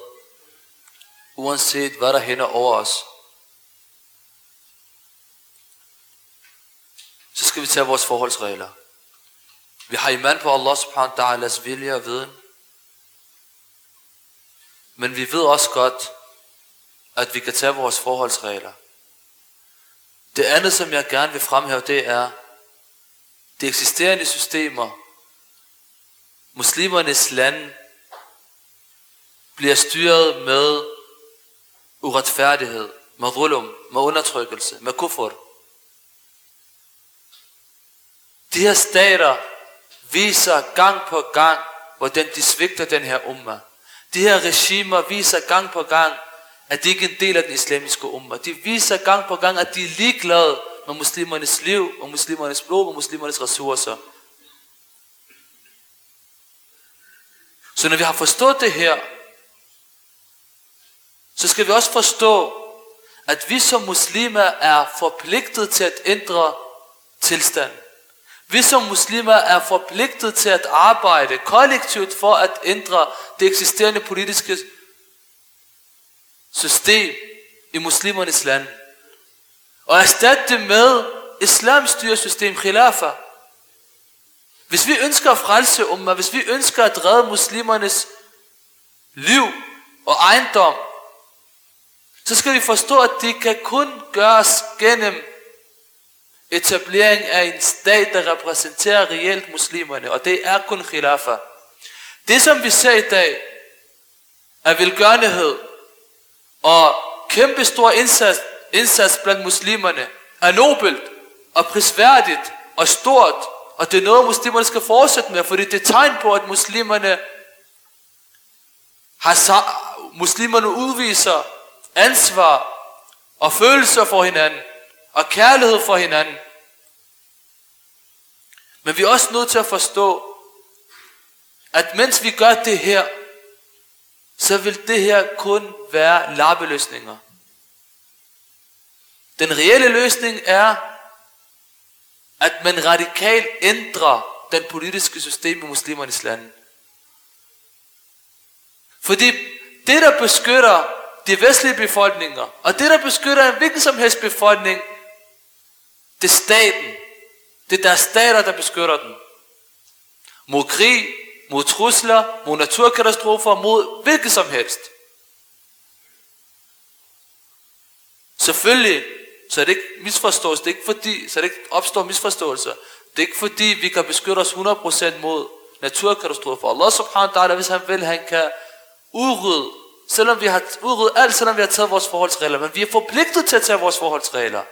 [1.35, 2.89] uanset hvad der hænder over os.
[7.37, 8.69] Så skal vi tage vores forholdsregler.
[9.87, 12.37] Vi har iman på Allah subhanahu wa ta'alas vilje og viden.
[14.95, 16.11] Men vi ved også godt,
[17.15, 18.73] at vi kan tage vores forholdsregler.
[20.35, 22.31] Det andet, som jeg gerne vil fremhæve, det er
[23.61, 24.89] de eksisterende systemer.
[26.53, 27.73] Muslimernes land
[29.55, 30.85] bliver styret med
[32.01, 35.46] uretfærdighed, med rulum, med undertrykkelse, med kufur.
[38.53, 39.37] De her stater
[40.11, 41.59] viser gang på gang,
[41.97, 43.59] hvordan de svigter den her umma.
[44.13, 46.13] De her regimer viser gang på gang,
[46.69, 48.37] at de ikke er en del af den islamiske umma.
[48.37, 52.87] De viser gang på gang, at de er ligeglade med muslimernes liv, og muslimernes blod,
[52.87, 53.97] og muslimernes ressourcer.
[57.75, 58.99] Så når vi har forstået det her,
[61.35, 62.63] så skal vi også forstå,
[63.27, 66.55] at vi som muslimer er forpligtet til at ændre
[67.21, 67.77] tilstanden.
[68.47, 74.57] Vi som muslimer er forpligtet til at arbejde kollektivt for at ændre det eksisterende politiske
[76.53, 77.15] system
[77.73, 78.67] i muslimernes land.
[79.85, 81.05] Og erstatte det med
[81.41, 83.11] islams styresystem, khilafa.
[84.67, 88.07] Hvis vi ønsker at frelse umma, hvis vi ønsker at redde muslimernes
[89.13, 89.43] liv
[90.05, 90.73] og ejendom,
[92.25, 95.23] så skal vi forstå, at det kan kun gøres gennem
[96.51, 101.35] etablering af en stat, der repræsenterer reelt muslimerne, og det er kun khilafa.
[102.27, 103.41] Det som vi ser i dag,
[104.63, 105.59] er velgørenhed
[106.63, 106.95] og
[107.29, 108.39] kæmpe stor indsats,
[108.71, 110.07] indsats blandt muslimerne,
[110.41, 111.03] er nobelt
[111.53, 113.45] og prisværdigt og stort,
[113.77, 117.19] og det er noget, muslimerne skal fortsætte med, fordi det er tegn på, at muslimerne
[119.19, 121.45] har, muslimerne udviser
[121.95, 122.73] ansvar
[123.39, 124.59] og følelser for hinanden
[125.17, 126.37] og kærlighed for hinanden.
[128.83, 130.37] Men vi er også nødt til at forstå,
[131.73, 133.07] at mens vi gør det her,
[134.37, 137.17] så vil det her kun være lappeløsninger.
[139.39, 140.75] Den reelle løsning er,
[142.39, 146.51] at man radikalt ændrer den politiske system i muslimernes lande.
[149.01, 149.31] Fordi
[149.87, 150.93] det, der beskytter
[151.27, 154.81] de vestlige befolkninger, og det, der beskytter en hvilken som helst befolkning,
[156.21, 156.95] det er staten.
[157.69, 159.15] Det er deres stater, der beskytter dem.
[160.47, 161.07] Mod krig,
[161.49, 164.79] mod trusler, mod naturkatastrofer, mod hvilket som helst.
[168.39, 169.03] Selvfølgelig,
[169.49, 172.73] så er det ikke misforståelse, det er ikke fordi, så er det ikke opstår misforståelser.
[173.11, 175.47] Det er ikke fordi, vi kan beskytte os 100% mod
[175.81, 176.67] naturkatastrofer.
[176.67, 178.51] Allah subhanahu wa ta'ala, hvis han vil, han kan
[179.13, 179.71] udrydde,
[180.09, 183.45] selvom vi har udryddet alt, selvom vi har taget vores forholdsregler, men vi er forpligtet
[183.45, 184.63] til at tage vores forholdsregler.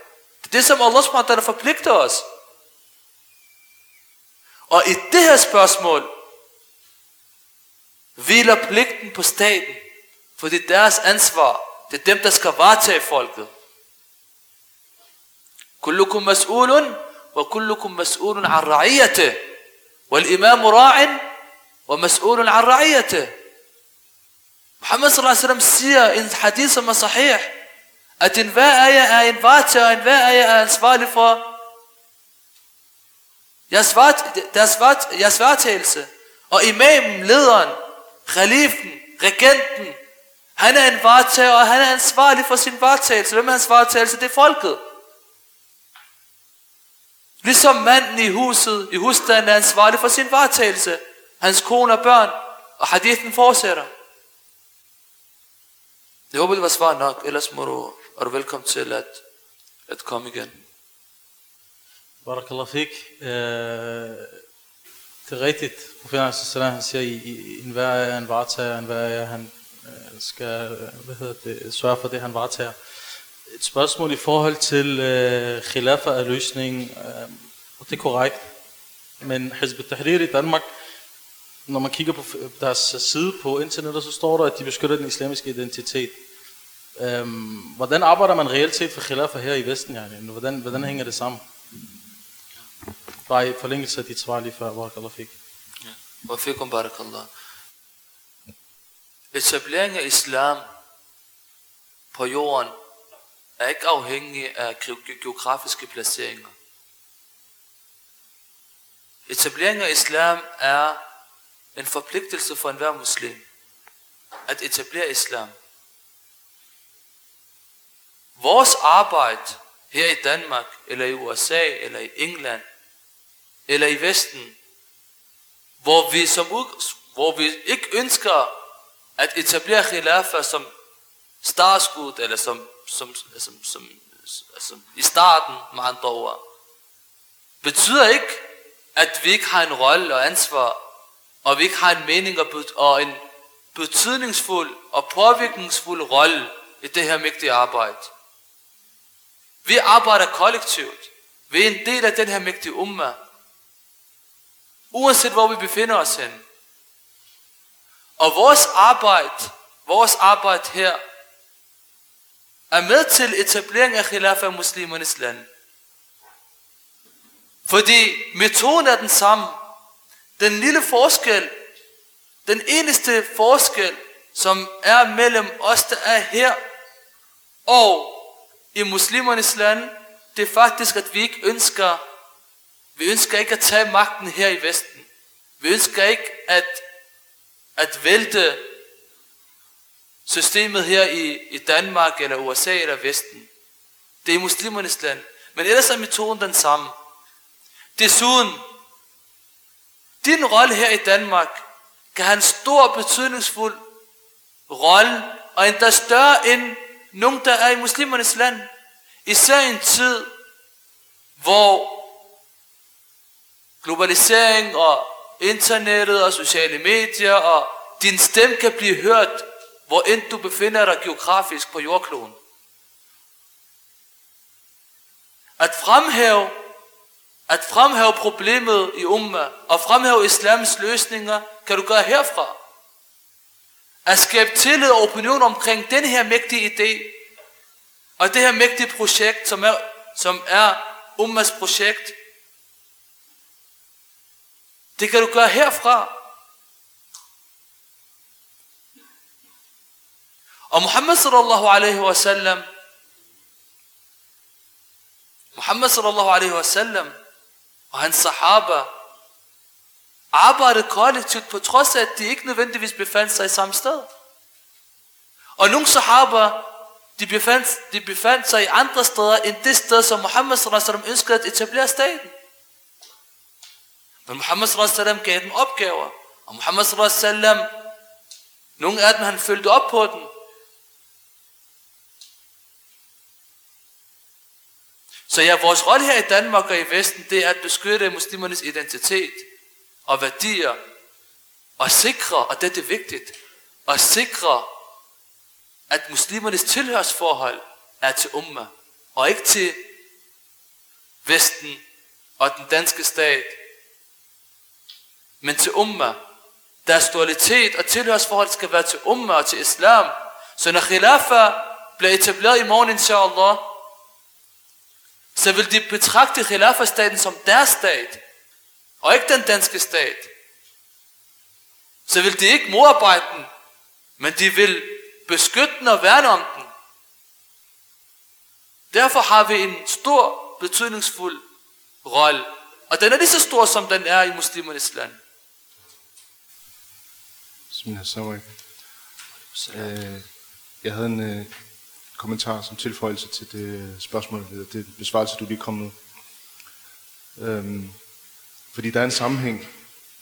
[0.45, 2.23] Det er det, som Allah ta'ala forpligter os.
[4.67, 6.10] Og i det her spørgsmål,
[8.15, 9.75] hviler pligten på staten,
[10.38, 11.62] for det er deres ansvar.
[11.91, 13.47] Det er dem, der skal varetage folket.
[15.81, 16.95] كلكم مسؤول
[17.36, 19.34] وكلكم مسؤول عن رعيته
[20.12, 21.19] والإمام راع
[21.88, 23.27] ومسؤول عن رعيته
[24.81, 27.39] Muhammad sallallahu alaihi wasallam siger i en hadith, som er sahih,
[28.19, 31.56] at enhver ejer er en vartager, enhver ejer er ansvarlig for
[33.71, 34.23] jeres, vart,
[34.54, 36.08] deres vart, jeres vartagelse.
[36.49, 37.69] Og imamen, lederen,
[38.28, 38.91] khalifen,
[39.23, 39.93] regenten,
[40.56, 43.36] han er en vartager, og han er ansvarlig for sin vartagelse.
[43.36, 44.15] Hvem er hans vartagelse?
[44.15, 44.80] Det er folket.
[47.41, 50.99] Ligesom manden i huset, i husstanden er ansvarlig for sin vartagelse.
[51.39, 52.30] Hans kone og børn.
[52.78, 53.86] Og hadithen fortsætter.
[56.34, 57.21] Jeg håber, det var svar nok.
[57.25, 59.06] Ellers må du, er du velkommen til at,
[59.88, 60.51] at komme igen.
[62.25, 62.88] Barakallah fik.
[63.21, 63.28] Øh,
[65.30, 65.73] det er rigtigt.
[66.01, 69.51] Profeten han siger, i, i enhver er en varetager, enhver er han
[69.86, 70.67] øh, skal
[71.06, 72.71] hvad hedder det, sørge for det, han varetager.
[73.56, 77.30] Et spørgsmål i forhold til øh, khilafa af løsningen, øh,
[77.80, 78.36] og det er korrekt.
[79.19, 80.63] Men Hizb tahrir i Danmark,
[81.67, 82.23] når man kigger på
[82.60, 86.10] deres side på internettet, så står der, at de beskytter den islamiske identitet.
[86.99, 89.95] Øhm, hvordan arbejder man reelt set for khilafa her i Vesten?
[89.95, 90.31] Yani?
[90.31, 91.41] Hvordan, hvordan hænger det sammen?
[93.27, 95.29] Bare i forlængelse af dit svar lige før, Barakallah fik.
[95.84, 95.89] Ja.
[96.29, 97.25] Og fik hun barakallah.
[99.34, 100.58] Etablering af islam
[102.13, 102.71] på jorden
[103.60, 104.77] er ikke afhængig af
[105.23, 106.47] geografiske placeringer.
[109.29, 110.95] Etablering af islam er
[111.75, 113.45] en forpligtelse for enhver muslim
[114.47, 115.49] at etablere islam
[118.36, 119.54] vores arbejde
[119.89, 122.62] her i Danmark, eller i USA, eller i England,
[123.67, 124.56] eller i Vesten,
[125.78, 126.45] hvor vi, som,
[127.13, 128.50] hvor vi ikke ønsker
[129.17, 130.67] at etablere khilafa som
[131.41, 133.89] startskud, eller som, som, som, som,
[134.60, 136.41] som i starten med andre ord,
[137.63, 138.39] betyder ikke,
[138.95, 140.78] at vi ikke har en rolle og ansvar,
[141.43, 142.38] og vi ikke har en mening
[142.76, 143.13] og en
[143.76, 146.50] betydningsfuld og påvirkningsfuld rolle
[146.82, 147.98] i det her mægtige arbejde.
[149.65, 151.10] Vi arbejder kollektivt.
[151.49, 153.13] Vi er en del af den her mægtige umma.
[154.91, 156.43] Uanset hvor vi befinder os hen.
[158.17, 159.49] Og vores arbejde,
[159.88, 160.97] vores arbejde her,
[162.71, 165.45] er med til etablering af khilafa muslimernes land.
[167.65, 169.47] Fordi metoden er den samme.
[170.39, 171.49] Den lille forskel,
[172.47, 173.97] den eneste forskel,
[174.34, 176.56] som er mellem os, der er her,
[177.65, 178.14] og
[178.75, 179.89] i muslimernes land,
[180.38, 181.97] det er faktisk, at vi ikke ønsker,
[182.95, 185.05] vi ønsker ikke at tage magten her i Vesten.
[185.59, 186.67] Vi ønsker ikke at,
[187.75, 188.57] at vælte
[190.25, 193.49] systemet her i, i Danmark, eller USA, eller Vesten.
[194.25, 195.23] Det er muslimernes land.
[195.53, 196.89] Men ellers er metoden den samme.
[197.99, 198.53] Desuden,
[200.25, 201.61] din rolle her i Danmark
[202.15, 203.77] kan have en stor betydningsfuld
[204.71, 205.23] rolle,
[205.55, 206.75] og endda større end
[207.15, 208.62] nogen, der er i muslimernes land.
[209.25, 210.25] Især i en tid,
[211.36, 212.01] hvor
[213.84, 215.08] globalisering og
[215.39, 217.67] internettet og sociale medier og
[218.01, 219.43] din stemme kan blive hørt,
[219.88, 222.36] hvor end du befinder dig geografisk på jordkloden.
[225.60, 226.49] At fremhæve,
[227.49, 232.64] at fremhæve problemet i umma og fremhæve islams løsninger, kan du gøre herfra.
[234.05, 237.03] At skabe tillid og opinion omkring den her mægtige idé,
[238.17, 239.77] og det her mægtige projekt, som er,
[240.15, 240.75] som er
[241.17, 242.11] ummas projekt,
[244.99, 246.15] det kan du gøre herfra.
[250.69, 252.63] Og Muhammad sallallahu alaihi wa sallam,
[255.55, 257.13] Muhammad sallallahu alaihi wa sallam,
[257.91, 258.83] og hans sahaba,
[260.36, 264.02] arbejdede kollektivt på trods af, at de ikke nødvendigvis befandt sig i samme sted.
[265.58, 266.62] Og nogle sahaba,
[267.19, 271.12] de befandt, de befandt sig i andre steder end det sted, som Muhammad sallallahu alaihi
[271.12, 272.30] ønskede at etablere staten.
[274.28, 276.10] Men Muhammad sallallahu alaihi gav dem opgaver.
[276.45, 277.65] Og Muhammad sallallahu alaihi
[278.78, 280.28] nogle af dem han følte op på den.
[285.28, 288.62] Så ja, vores rolle her i Danmark og i Vesten, det er at beskytte muslimernes
[288.62, 289.34] identitet
[290.05, 290.75] og værdier,
[291.77, 293.31] og sikre, og det er vigtigt,
[293.87, 294.63] at sikre,
[295.89, 297.61] at muslimernes tilhørsforhold
[298.01, 298.65] er til umma,
[299.15, 299.75] og ikke til
[301.25, 301.79] Vesten
[302.37, 303.43] og den danske stat,
[305.39, 306.13] men til umma.
[306.87, 310.11] Deres dualitet og tilhørsforhold skal være til umma og til islam.
[310.57, 311.51] Så når khilafa
[311.97, 313.57] bliver etableret i morgen, inshallah,
[315.35, 318.24] så vil de betragte khilafa-staten som deres stat,
[319.05, 320.17] og ikke den danske stat.
[322.07, 323.45] Så vil de ikke modarbejde den,
[324.17, 324.83] men de vil
[325.27, 326.63] beskytte den og værne om den.
[328.93, 331.41] Derfor har vi en stor, betydningsfuld
[332.05, 332.45] rolle.
[332.89, 335.13] Og den er lige så stor, som den er i muslimernes land.
[337.69, 338.39] Bismillah,
[339.73, 340.21] øh,
[340.83, 341.45] Jeg havde en øh,
[342.17, 345.91] kommentar som tilføjelse til det spørgsmål, det besvarelse, du lige kom med.
[347.37, 347.93] Øhm,
[348.75, 349.67] fordi der er en sammenhæng,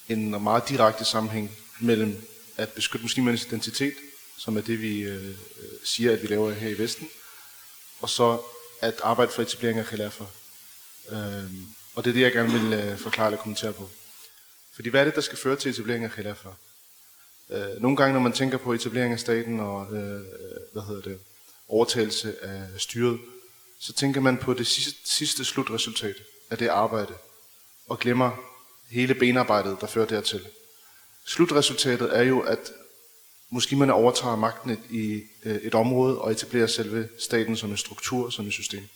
[0.09, 3.93] en meget direkte sammenhæng mellem at beskytte muslimernes identitet,
[4.37, 5.33] som er det, vi øh, øh
[5.83, 7.09] siger, at vi laver her i Vesten,
[8.01, 8.41] og så
[8.81, 10.25] at arbejde for etablering af khilafer.
[11.09, 13.89] Øhm, og det er det, jeg gerne vil øh, forklare eller kommentere på.
[14.75, 16.53] Fordi hvad er det, der skal føre til etablering af khilafer?
[17.49, 20.23] Øh, nogle gange, når man tænker på etablering af staten og øh, øh,
[20.73, 21.19] hvad hedder det,
[21.67, 23.19] overtagelse af styret,
[23.79, 26.15] så tænker man på det sidste, sidste slutresultat
[26.49, 27.13] af det arbejde,
[27.93, 28.31] og glemmer
[28.89, 30.47] hele benarbejdet, der fører dertil.
[31.25, 32.71] Slutresultatet er jo, at
[33.49, 38.47] muslimerne overtager magten i øh, et område og etablerer selve staten som en struktur, som
[38.47, 38.87] et system.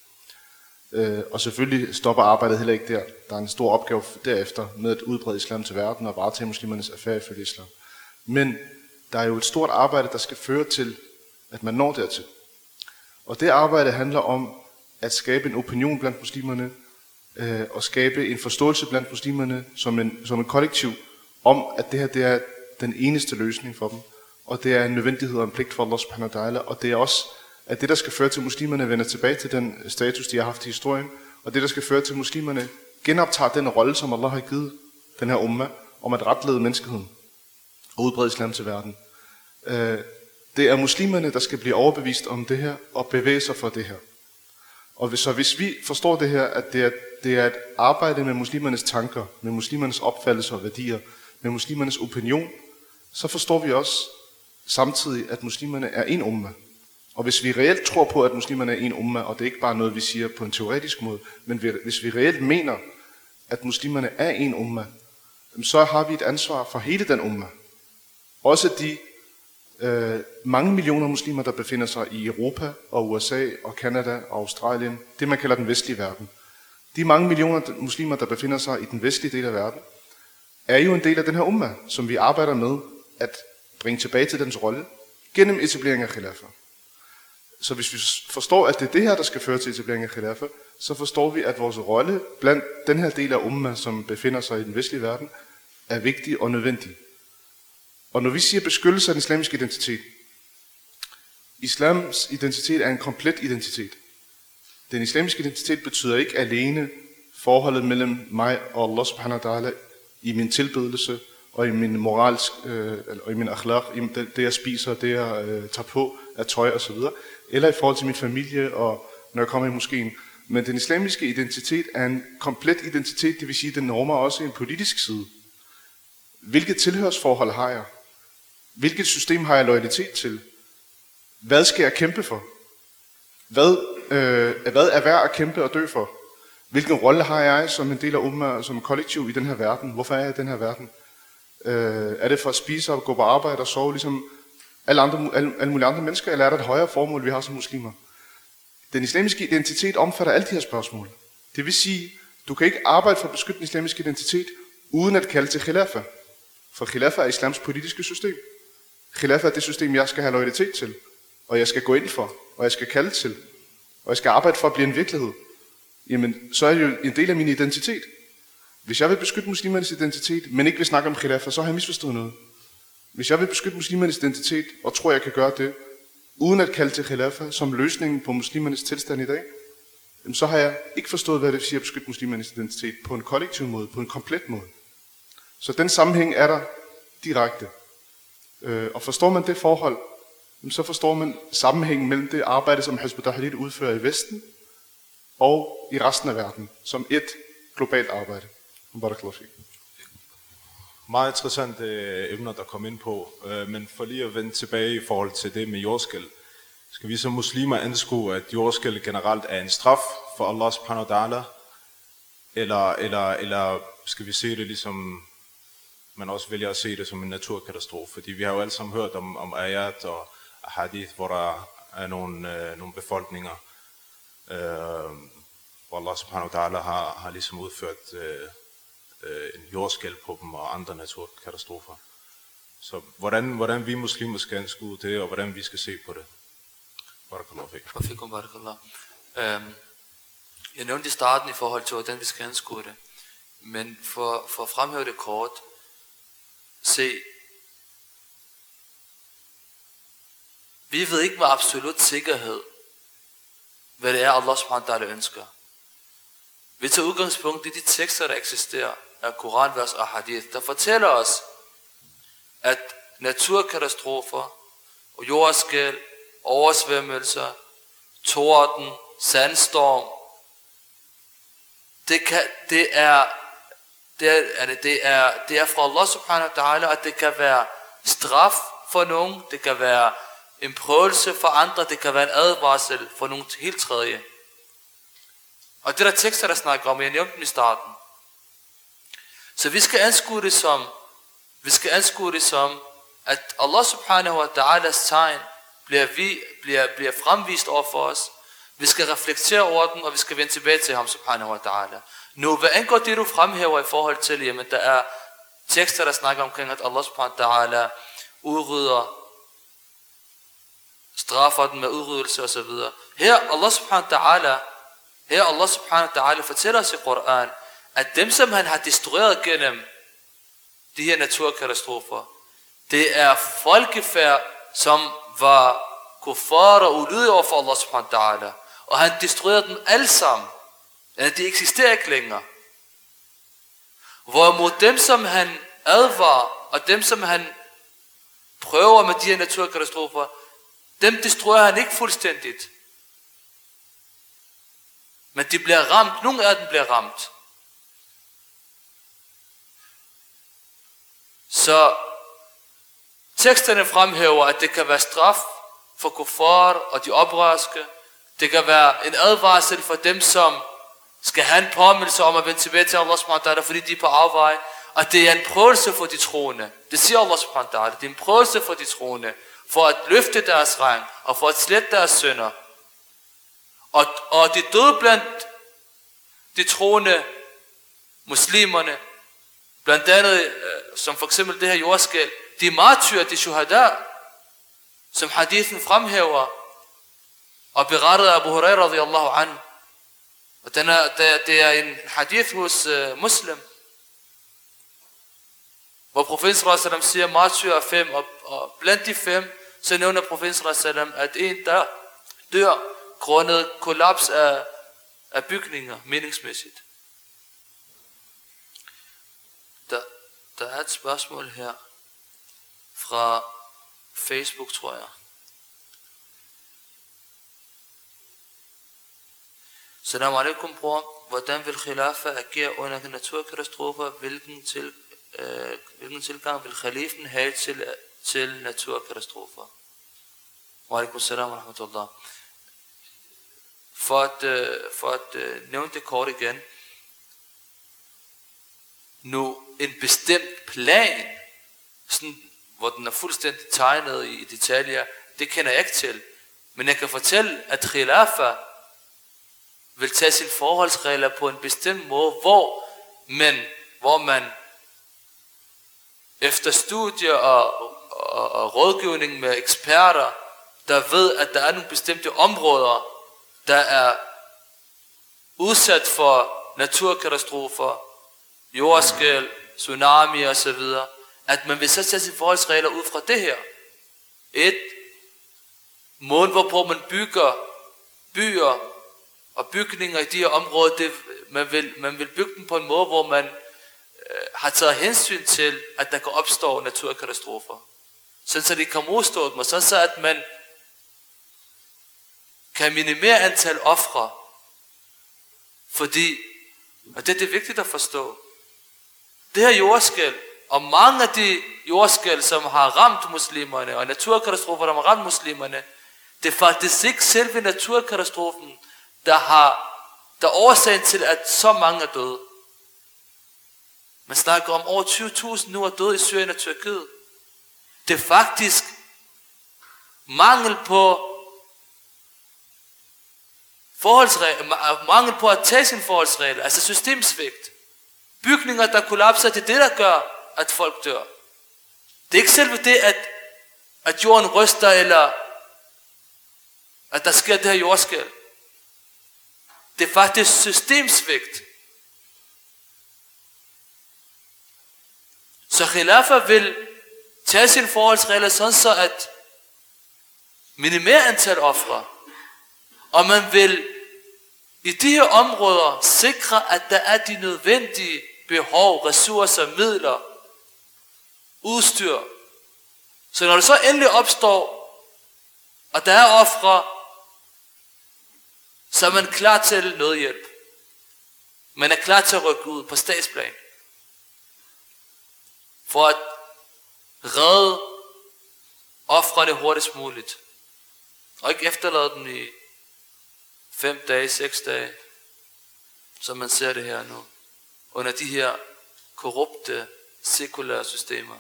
[0.92, 3.04] Øh, og selvfølgelig stopper arbejdet heller ikke der.
[3.30, 6.90] Der er en stor opgave derefter med at udbrede islam til verden og varetage muslimernes
[6.90, 7.68] affære ifølge islam.
[8.26, 8.58] Men
[9.14, 10.98] der er jo et stort arbejde, der skal føre til,
[11.52, 12.24] at man når dertil.
[13.26, 14.54] Og det arbejde handler om
[15.02, 16.72] at skabe en opinion blandt muslimerne,
[17.40, 20.92] øh, og skabe en forståelse blandt muslimerne som en, som en kollektiv,
[21.44, 22.40] om at det her det er
[22.82, 24.00] den eneste løsning for dem,
[24.46, 26.92] og det er en nødvendighed og en pligt for Allah subhanahu wa ta'ala, og det
[26.92, 27.26] er også
[27.68, 30.38] at det, der skal føre til, at muslimerne vender tilbage til den øh, status, de
[30.38, 31.10] har haft i historien,
[31.44, 32.70] og det, der skal føre til, at muslimerne
[33.04, 34.74] genoptager den rolle, som Allah har givet
[35.20, 35.68] den her umma,
[36.02, 37.10] om at retlede menneskeheden
[37.96, 38.96] og udbrede islam til verden.
[39.68, 39.98] Øh,
[40.58, 43.86] det er muslimerne, der skal blive overbevist om det her og bevæge sig for det
[43.86, 43.96] her.
[44.96, 46.92] Og så hvis vi forstår det her, at det er,
[47.24, 51.00] det er at arbejde med muslimernes tanker, med muslimernes opfattelser og værdier,
[51.42, 52.50] med muslimernes opinion,
[53.14, 53.94] så forstår vi også
[54.68, 56.50] samtidig, at muslimerne er en umma.
[57.16, 59.60] Og hvis vi reelt tror på, at muslimerne er en umma, og det er ikke
[59.60, 62.76] bare noget, vi siger på en teoretisk måde, men hvis vi reelt mener,
[63.50, 64.86] at muslimerne er en umma,
[65.64, 67.46] så har vi et ansvar for hele den umma.
[68.44, 68.98] Også de
[69.80, 75.00] øh, mange millioner muslimer, der befinder sig i Europa og USA og Kanada og Australien,
[75.20, 76.30] det man kalder den vestlige verden.
[76.98, 79.80] De mange millioner muslimer, der befinder sig i den vestlige del af verden,
[80.68, 82.78] er jo en del af den her umma, som vi arbejder med
[83.20, 83.38] at
[83.80, 84.86] bringe tilbage til dens rolle
[85.34, 86.50] gennem etablering af khilafah.
[87.62, 90.10] Så hvis vi forstår, at det er det her, der skal føre til etablering af
[90.10, 94.42] khilafah, så forstår vi, at vores rolle blandt den her del af umma, som befinder
[94.42, 95.30] sig i den vestlige verden,
[95.90, 96.96] er vigtig og nødvendig.
[98.14, 100.02] Og når vi siger beskyttelse af den islamiske identitet,
[101.60, 103.92] islams identitet er en komplet identitet.
[104.92, 106.90] Den islamiske identitet betyder ikke alene
[107.34, 109.72] forholdet mellem mig og Allah subhanahu wa ta'ala
[110.22, 111.20] i min tilbedelse
[111.54, 115.10] og i min moralsk, øh, og i min akhlaq, i det, det jeg spiser, det
[115.10, 116.96] jeg øh, tager på af tøj osv.,
[117.50, 120.12] eller i forhold til min familie og når jeg kommer i moskeen.
[120.48, 124.52] Men den islamiske identitet er en komplet identitet, det vil sige, den normer også en
[124.52, 125.26] politisk side.
[126.42, 127.84] Hvilket tilhørsforhold har jeg?
[128.74, 130.40] Hvilket system har jeg loyalitet til?
[131.40, 132.44] Hvad skal jeg kæmpe for?
[133.48, 136.10] Hvad, øh, hvad er værd at kæmpe og dø for?
[136.70, 139.92] Hvilken rolle har jeg som en del af Umma, som kollektiv i den her verden?
[139.92, 140.90] Hvorfor er jeg i den her verden?
[141.66, 144.30] Øh, er det for at spise og gå på arbejde og sove, ligesom
[144.88, 147.42] alle, andre, alle, alle mulige andre mennesker, eller er der et højere formål, vi har
[147.42, 147.92] som muslimer?
[148.94, 151.10] Den islamiske identitet omfatter alle de her spørgsmål.
[151.56, 152.12] Det vil sige,
[152.48, 154.46] du kan ikke arbejde for at beskytte den islamiske identitet,
[154.92, 156.04] uden at kalde til khilafah.
[156.74, 158.36] For khilafah er islams politiske system.
[159.16, 160.94] Khilafah er det system, jeg skal have loyalitet til,
[161.48, 163.36] og jeg skal gå ind for, og jeg skal kalde til,
[164.08, 165.32] og jeg skal arbejde for at blive en virkelighed.
[166.10, 168.02] Jamen, så er det jo en del af min identitet.
[168.84, 171.76] Hvis jeg vil beskytte muslimernes identitet, men ikke vil snakke om khilafah, så har jeg
[171.76, 172.34] misforstået noget.
[173.14, 175.74] Hvis jeg vil beskytte muslimernes identitet, og tror, jeg kan gøre det,
[176.38, 179.44] uden at kalde til khilafah som løsningen på muslimernes tilstand i dag,
[180.34, 183.22] så har jeg ikke forstået, hvad det vil sige at beskytte muslimernes identitet på en
[183.22, 184.68] kollektiv måde, på en komplet måde.
[185.60, 186.62] Så den sammenhæng er der
[187.24, 187.68] direkte.
[188.62, 189.98] Øh, og forstår man det forhold,
[190.72, 194.44] så forstår man sammenhængen mellem det arbejde, som Hizb ut udfører i Vesten,
[195.40, 197.26] og i resten af verden, som et
[197.76, 198.48] globalt arbejde.
[199.02, 199.34] Barakallahu
[201.10, 203.34] Meget interessante øh, emner, der kom ind på.
[203.46, 206.26] Øh, men for lige at vende tilbage i forhold til det med jordskæld,
[206.92, 210.02] skal vi som muslimer anskue, at jordskæld generelt er en straf
[210.38, 211.44] for Allah subhanahu wa ta'ala,
[212.56, 215.22] eller, eller, eller skal vi se det ligesom,
[216.16, 218.14] man også vælger at se det som en naturkatastrofe?
[218.14, 220.28] Fordi vi har jo alle sammen hørt om, om ayat og
[220.68, 223.64] hadith, hvor der er nogle, øh, nogle befolkninger,
[224.52, 225.12] øh,
[225.88, 228.50] hvor Allah subhanahu wa ta'ala har, har ligesom udført øh,
[229.24, 231.96] øh, en jordskæld på dem og andre naturkatastrofer.
[232.80, 236.26] Så hvordan, hvordan vi muslimer skal anskue det, og hvordan vi skal se på det.
[237.30, 237.82] Barakallahu fik.
[238.02, 238.78] Fikum barakallahu.
[239.36, 239.76] Øhm,
[240.76, 242.96] jeg nævnte i starten i forhold til, hvordan vi skal anskue det.
[243.60, 245.52] Men for, for at fremhæve det kort,
[246.82, 247.22] se,
[250.90, 252.64] vi ved ikke med absolut sikkerhed,
[253.98, 255.46] hvad det er, Allah subhanahu wa ta'ala ønsker.
[256.80, 261.42] Vi tager udgangspunkt i de tekster, der eksisterer af Koranvers og Hadith, der fortæller os,
[262.62, 262.80] at
[263.20, 264.58] naturkatastrofer
[265.18, 266.00] og jordskæl,
[266.44, 267.54] oversvømmelser,
[268.24, 270.18] torden, sandstorm,
[272.08, 273.26] det, kan, det, er,
[274.20, 277.66] det, er, det, er, det er fra Allah subhanahu wa ta'ala, at det kan være
[278.06, 278.56] straf
[278.92, 280.14] for nogen, det kan være
[280.62, 284.24] en prøvelse for andre, det kan være en advarsel for nogen helt tredje.
[285.84, 287.94] Og det der tekster, der snakker om, jeg nævnte dem i starten.
[289.56, 290.88] Så vi skal anskue det som,
[291.62, 292.82] vi skal anskue det som,
[293.26, 295.40] at Allah subhanahu wa ta'alas tegn
[295.86, 298.32] bliver, vi, bliver, bliver fremvist over for os.
[298.78, 302.00] Vi skal reflektere over den, og vi skal vende tilbage til ham subhanahu wa ta'ala.
[302.36, 305.04] Nu, hvad angår det, du fremhæver i forhold til, jamen der er
[305.70, 307.90] tekster, der snakker omkring, at Allah subhanahu wa ta'ala
[308.42, 309.17] udrydder,
[311.18, 312.72] straffer den med udryddelse osv.
[313.18, 314.60] Her, Allah subhanahu wa ta'ala,
[315.30, 317.50] her Allah subhanahu wa ta'ala fortæller os i Koran,
[317.96, 319.86] at dem, som han har destrueret gennem
[320.98, 322.30] de her naturkatastrofer,
[322.92, 324.42] det er folkefærd,
[324.74, 325.84] som var
[326.22, 328.52] kuffar og ulydige over for Allah subhanahu wa ta'ala.
[328.86, 330.48] Og han destruerede dem alle sammen.
[331.18, 332.42] De eksisterer ikke længere.
[334.26, 337.54] Hvorimod dem, som han advarer, og dem, som han
[338.60, 340.28] prøver med de her naturkatastrofer,
[341.02, 342.70] dem destruerer han ikke fuldstændigt.
[345.34, 346.24] Men de bliver ramt.
[346.24, 347.30] Nogle af dem bliver ramt.
[351.50, 351.96] Så
[353.38, 355.38] teksterne fremhæver, at det kan være straf
[355.98, 357.86] for kuffar og de oprørske.
[358.40, 360.62] Det kan være en advarsel for dem, som
[361.22, 364.08] skal have en påmindelse om at vende tilbage til Allah subhanahu fordi de er på
[364.08, 364.58] afvej.
[364.94, 366.72] Og det er en prøvelse for de troende.
[366.92, 369.34] Det siger Allah subhanahu wa Det er en prøvelse for de troende.
[369.70, 372.52] For at løfte deres rang og for at slette deres sønder.
[373.92, 375.48] Og, og de døde blandt
[376.56, 377.26] de troende
[378.26, 378.98] muslimerne,
[379.84, 383.90] blandt andet, øh, som for eksempel det her jordskæl, de martyrer, de shuhada,
[385.12, 386.48] som hadithen fremhæver,
[387.74, 389.60] og berettede Abu Huraira radiyallahu an.
[390.64, 391.16] Og den er,
[391.46, 393.62] det er en hadith hos uh, muslim,
[396.12, 400.76] hvor profeten sallam siger, martyr er fem, og, og blandt de fem, så nævner profeten
[400.76, 401.86] sallam, at en der
[402.54, 404.66] dør grundet kollaps af,
[405.32, 406.84] af bygninger, meningsmæssigt.
[409.90, 410.04] Der,
[410.60, 411.74] der er et spørgsmål her
[412.96, 413.44] fra
[414.16, 415.08] Facebook, tror jeg.
[420.04, 421.30] Salam alaikum, bror.
[421.30, 424.10] Hvordan vil khilafa agere under naturkatastrofer?
[424.10, 424.94] Hvilken, til,
[425.40, 427.96] øh, hvilken tilgang vil khalifen have til,
[428.28, 429.72] til naturkatastrofer?
[430.90, 432.08] Wa alaikum salam wa rahmatullah.
[433.94, 436.60] For at, øh, for at øh, nævne det kort igen.
[439.22, 441.38] Nu, en bestemt plan,
[442.10, 445.06] sådan, hvor den er fuldstændig tegnet i, i detaljer,
[445.40, 446.22] det kender jeg ikke til.
[446.74, 448.56] Men jeg kan fortælle, at khilafa
[449.96, 452.90] vil tage sine forholdsregler på en bestemt måde, hvor
[453.28, 453.66] man,
[454.00, 454.52] hvor man
[456.42, 460.32] efter studier og, og, og rådgivning med eksperter,
[460.88, 463.06] der ved, at der er nogle bestemte områder,
[463.68, 464.16] der er
[465.58, 468.02] udsat for naturkatastrofer,
[468.74, 470.82] jordskæl, tsunami osv.,
[471.48, 473.56] at man vil så sætte sine forholdsregler ud fra det her.
[474.54, 474.78] Et,
[476.20, 477.58] måden hvorpå man bygger
[478.34, 478.80] byer
[479.56, 481.12] og bygninger i de her områder, det,
[481.50, 485.46] man, vil, man vil bygge dem på en måde, hvor man øh, har taget hensyn
[485.46, 487.88] til, at der kan opstå naturkatastrofer.
[488.48, 490.44] Sådan så det kan modstå dem, og sådan så at man
[492.76, 494.32] kan minimere antal ofre.
[495.92, 496.38] Fordi,
[497.16, 498.38] og det, er det vigtigt at forstå,
[499.56, 500.36] det her jordskæld,
[500.70, 505.84] og mange af de jordskæld, som har ramt muslimerne, og naturkatastrofer, der har ramt muslimerne,
[506.44, 508.80] det er faktisk ikke selve naturkatastrofen,
[509.26, 509.94] der har
[510.42, 512.40] der er årsagen til, at så mange er døde.
[514.26, 517.08] Man snakker om over 20.000 nu er døde i Syrien og Tyrkiet.
[518.08, 518.84] Det er faktisk
[520.26, 521.34] mangel på
[524.00, 527.72] forholdsregler, ah, mangel på at tage sin forholdsregel, altså systemsvigt.
[528.44, 531.24] Bygninger, der kollapser, det er det, der gør, at folk dør.
[532.32, 533.30] Det er ikke selve det, at,
[534.04, 535.34] at jorden ryster, eller
[537.12, 538.32] at der sker det her jordskæld.
[540.00, 541.64] Det er faktisk systemsvigt.
[545.70, 546.88] Så khilafa vil
[547.48, 549.30] tage sine forholdsregler sådan så at
[550.76, 552.06] minimere antal ofre.
[553.12, 553.88] Og man vil
[554.84, 560.22] i de her områder sikre, at der er de nødvendige behov, ressourcer, midler,
[561.62, 562.20] udstyr.
[563.34, 564.78] Så når det så endelig opstår,
[565.94, 566.84] og der er ofre,
[568.92, 570.48] så er man klar til nødhjælp.
[571.74, 573.54] Man er klar til at rykke ud på statsplan.
[575.88, 576.37] For at
[577.24, 577.78] Red
[579.08, 580.38] offrene hurtigst muligt.
[581.42, 582.48] Og ikke efterlade dem i
[583.74, 584.90] fem dage, seks dage,
[586.22, 587.24] som man ser det her nu.
[587.94, 588.56] Under de her
[589.16, 589.88] korrupte,
[590.24, 591.36] sekulære systemer.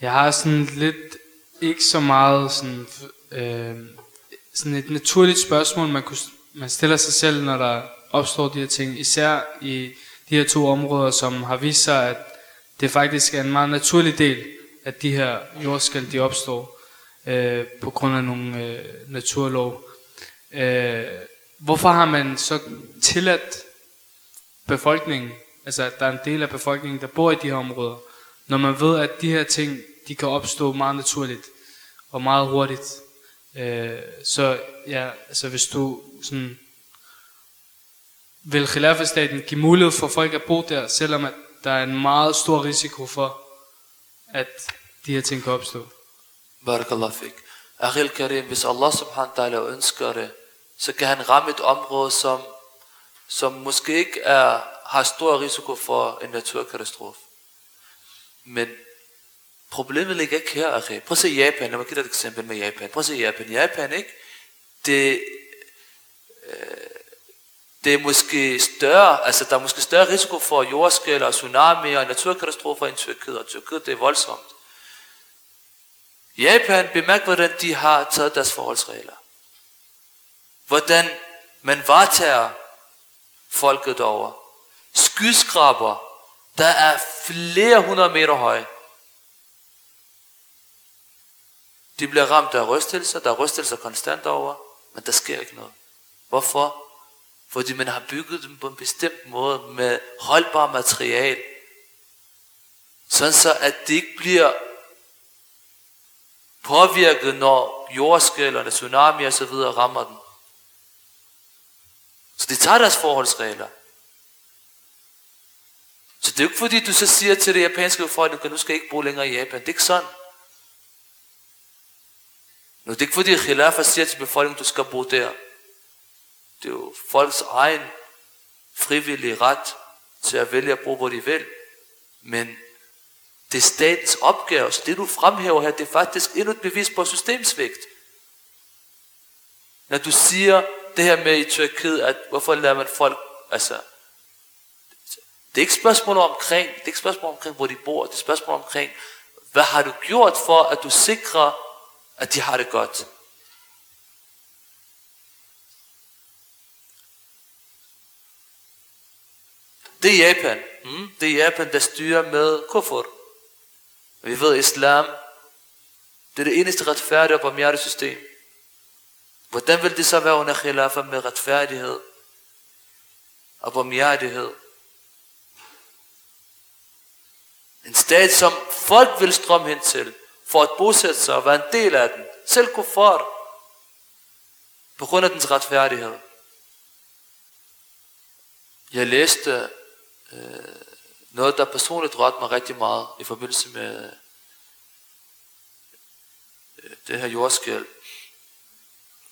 [0.00, 1.16] Jeg har sådan lidt,
[1.60, 2.86] ikke så meget sådan,
[3.30, 3.76] øh,
[4.54, 6.18] sådan et naturligt spørgsmål, man kunne
[6.52, 9.92] man stiller sig selv, når der opstår de her ting, især i
[10.30, 12.16] de her to områder, som har vist sig, at
[12.80, 16.80] det faktisk er en meget naturlig del, at de her jordskæld de opstår
[17.26, 19.84] øh, på grund af nogle øh, naturlov.
[20.52, 21.04] Øh,
[21.58, 22.60] hvorfor har man så
[23.02, 23.62] tilladt
[24.68, 25.30] befolkningen,
[25.64, 27.96] altså at der er en del af befolkningen, der bor i de her områder,
[28.46, 29.78] når man ved, at de her ting,
[30.08, 31.44] de kan opstå meget naturligt
[32.10, 33.00] og meget hurtigt.
[33.56, 36.58] Øh, så ja, altså hvis du sådan
[38.42, 41.32] vil Khilafah-staten give mulighed for folk at bo der, selvom at
[41.64, 43.39] der er en meget stor risiko for,
[44.34, 44.48] at
[45.06, 45.88] de her ting kan opstå.
[46.66, 47.34] Barakallah fik.
[47.78, 50.30] Akhil Karim, hvis Allah subhanahu wa ta'ala ønsker det,
[50.78, 52.42] så kan han ramme et område, som,
[53.28, 57.20] som måske ikke er, har stor risiko for en naturkatastrofe.
[58.44, 58.68] Men
[59.70, 61.00] problemet ligger ikke her, Akhil.
[61.00, 61.70] Prøv at se Japan.
[61.70, 62.88] Lad mig give dig et eksempel med Japan.
[62.88, 63.50] Prøv at se Japan.
[63.50, 64.10] Japan, ikke?
[64.86, 65.24] Det,
[66.46, 66.56] øh,
[67.84, 72.04] det er måske større, altså der er måske større risiko for jordskælv og tsunami og
[72.04, 74.46] naturkatastrofer end Tyrkiet, og Tyrkiet det er voldsomt.
[76.38, 79.16] Japan, bemærk hvordan de har taget deres forholdsregler.
[80.66, 81.10] Hvordan
[81.62, 82.50] man varetager
[83.50, 84.32] folket derovre.
[84.94, 86.02] Skyskraber,
[86.58, 88.66] der er flere hundrede meter høje.
[91.98, 94.54] De bliver ramt af rystelser, der er rystelser konstant over,
[94.94, 95.72] men der sker ikke noget.
[96.28, 96.89] Hvorfor?
[97.52, 101.42] Fordi man har bygget dem på en bestemt måde med holdbar material.
[103.08, 104.52] Sådan så, at det ikke bliver
[106.62, 110.16] påvirket, når jordskæl eller tsunami og så videre rammer den.
[112.36, 113.68] Så de tager deres forholdsregler.
[116.20, 118.56] Så det er jo ikke fordi, du så siger til det japanske befolkning, at nu
[118.56, 119.60] skal I ikke bo længere i Japan.
[119.60, 120.08] Det er ikke sådan.
[122.84, 125.32] Nu, det er ikke fordi, Khilafah siger til befolkningen, du skal bo der.
[126.62, 127.82] Det er jo folks egen
[128.74, 129.76] frivillige ret
[130.22, 131.46] til at vælge at bruge, hvor de vil.
[132.22, 132.58] Men
[133.52, 136.90] det er statens opgave, så det du fremhæver her, det er faktisk endnu et bevis
[136.90, 137.78] på systemsvigt.
[139.88, 140.62] Når du siger
[140.96, 143.18] det her med i Tyrkiet, at hvorfor lader man folk,
[143.50, 143.80] altså,
[145.54, 148.18] det er ikke spørgsmål omkring, det er ikke spørgsmål omkring, hvor de bor, det er
[148.18, 148.90] spørgsmål omkring,
[149.52, 151.52] hvad har du gjort for, at du sikrer,
[152.16, 153.06] at de har det godt.
[160.02, 160.62] Det er Japan.
[160.84, 161.10] Mm?
[161.20, 163.06] Det er Japan, der styrer med kufur.
[164.22, 165.06] Vi ved, islam,
[166.36, 168.26] det er det eneste retfærdige og barmhjertige system.
[169.48, 172.00] Hvordan vil det så være under khilafah med retfærdighed
[173.60, 174.54] og barmhjertighed?
[177.84, 180.14] En stat, som folk vil strømme hen til,
[180.46, 182.24] for at bosætte sig og være en del af den.
[182.46, 183.28] Selv kuffar.
[184.98, 186.18] På grund af dens retfærdighed.
[188.92, 189.70] Jeg læste
[190.32, 190.76] øh,
[191.30, 194.12] noget, der personligt rørte mig rigtig meget i forbindelse med
[196.82, 197.86] øh, det her jordskæld.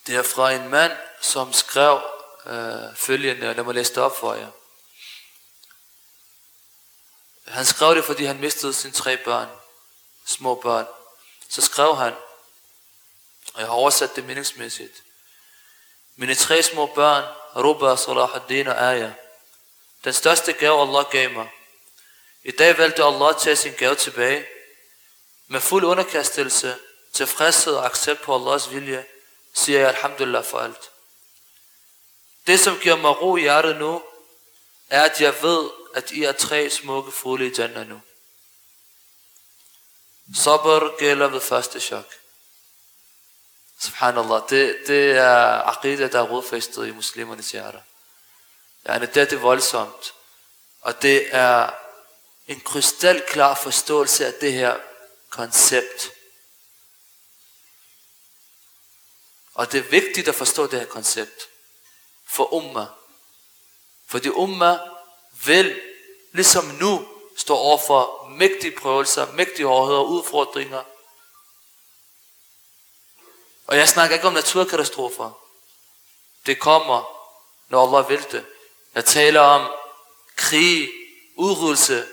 [0.06, 2.02] Det er fra en mand, som skrev
[2.46, 4.50] øh, følgende, og lad mig læse det op for jer.
[7.46, 9.48] Han skrev det, fordi han mistede sine tre børn,
[10.26, 10.86] små børn.
[11.48, 12.14] Så skrev han,
[13.54, 15.02] og jeg har oversat det meningsmæssigt.
[16.16, 17.24] Mine tre små børn,
[17.56, 19.12] Ruba, Salahuddin og Aya,
[20.04, 21.48] den største gave Allah gav mig.
[22.42, 24.46] I dag valgte Allah at tage sin gave tilbage.
[25.46, 26.76] Med fuld underkastelse,
[27.12, 29.04] tilfredshed og accept på Allahs vilje,
[29.54, 30.90] siger jeg alhamdulillah for alt.
[32.46, 34.02] Det som giver mig ro i hjertet nu,
[34.90, 38.00] er at jeg ved, at I er tre smukke fugle i Jannah nu.
[40.36, 42.14] Sabr gælder ved første chok.
[43.80, 47.80] Subhanallah, det, det er aqidah, der er rodfæstet i muslimernes hjerter.
[48.86, 50.14] Ja, det er det voldsomt.
[50.80, 51.70] Og det er
[52.48, 54.80] en krystalklar forståelse af det her
[55.28, 56.10] koncept.
[59.54, 61.48] Og det er vigtigt at forstå det her koncept
[62.26, 62.86] for umma.
[64.06, 64.78] Fordi umma
[65.44, 65.80] vil,
[66.32, 70.84] ligesom nu, stå over for mægtige prøvelser, mægtige hårdheder og udfordringer.
[73.66, 75.30] Og jeg snakker ikke om naturkatastrofer.
[76.46, 77.26] Det kommer,
[77.68, 78.46] når Allah vil det.
[78.98, 79.72] Jeg taler om
[80.36, 80.90] krig,
[81.36, 82.08] udryddelse,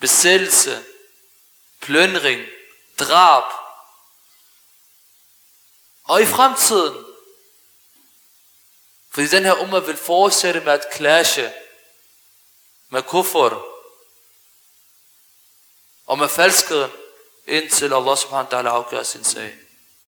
[0.00, 0.84] besættelse,
[1.80, 2.46] pløndring,
[2.98, 3.52] drab.
[6.04, 7.04] Og i fremtiden,
[9.10, 11.52] fordi den her umma vil fortsætte med at clashe
[12.88, 13.62] med kuffer
[16.06, 16.92] og med falskheden,
[17.46, 19.67] indtil Allah subhanahu wa ta'ala afgør sin sag.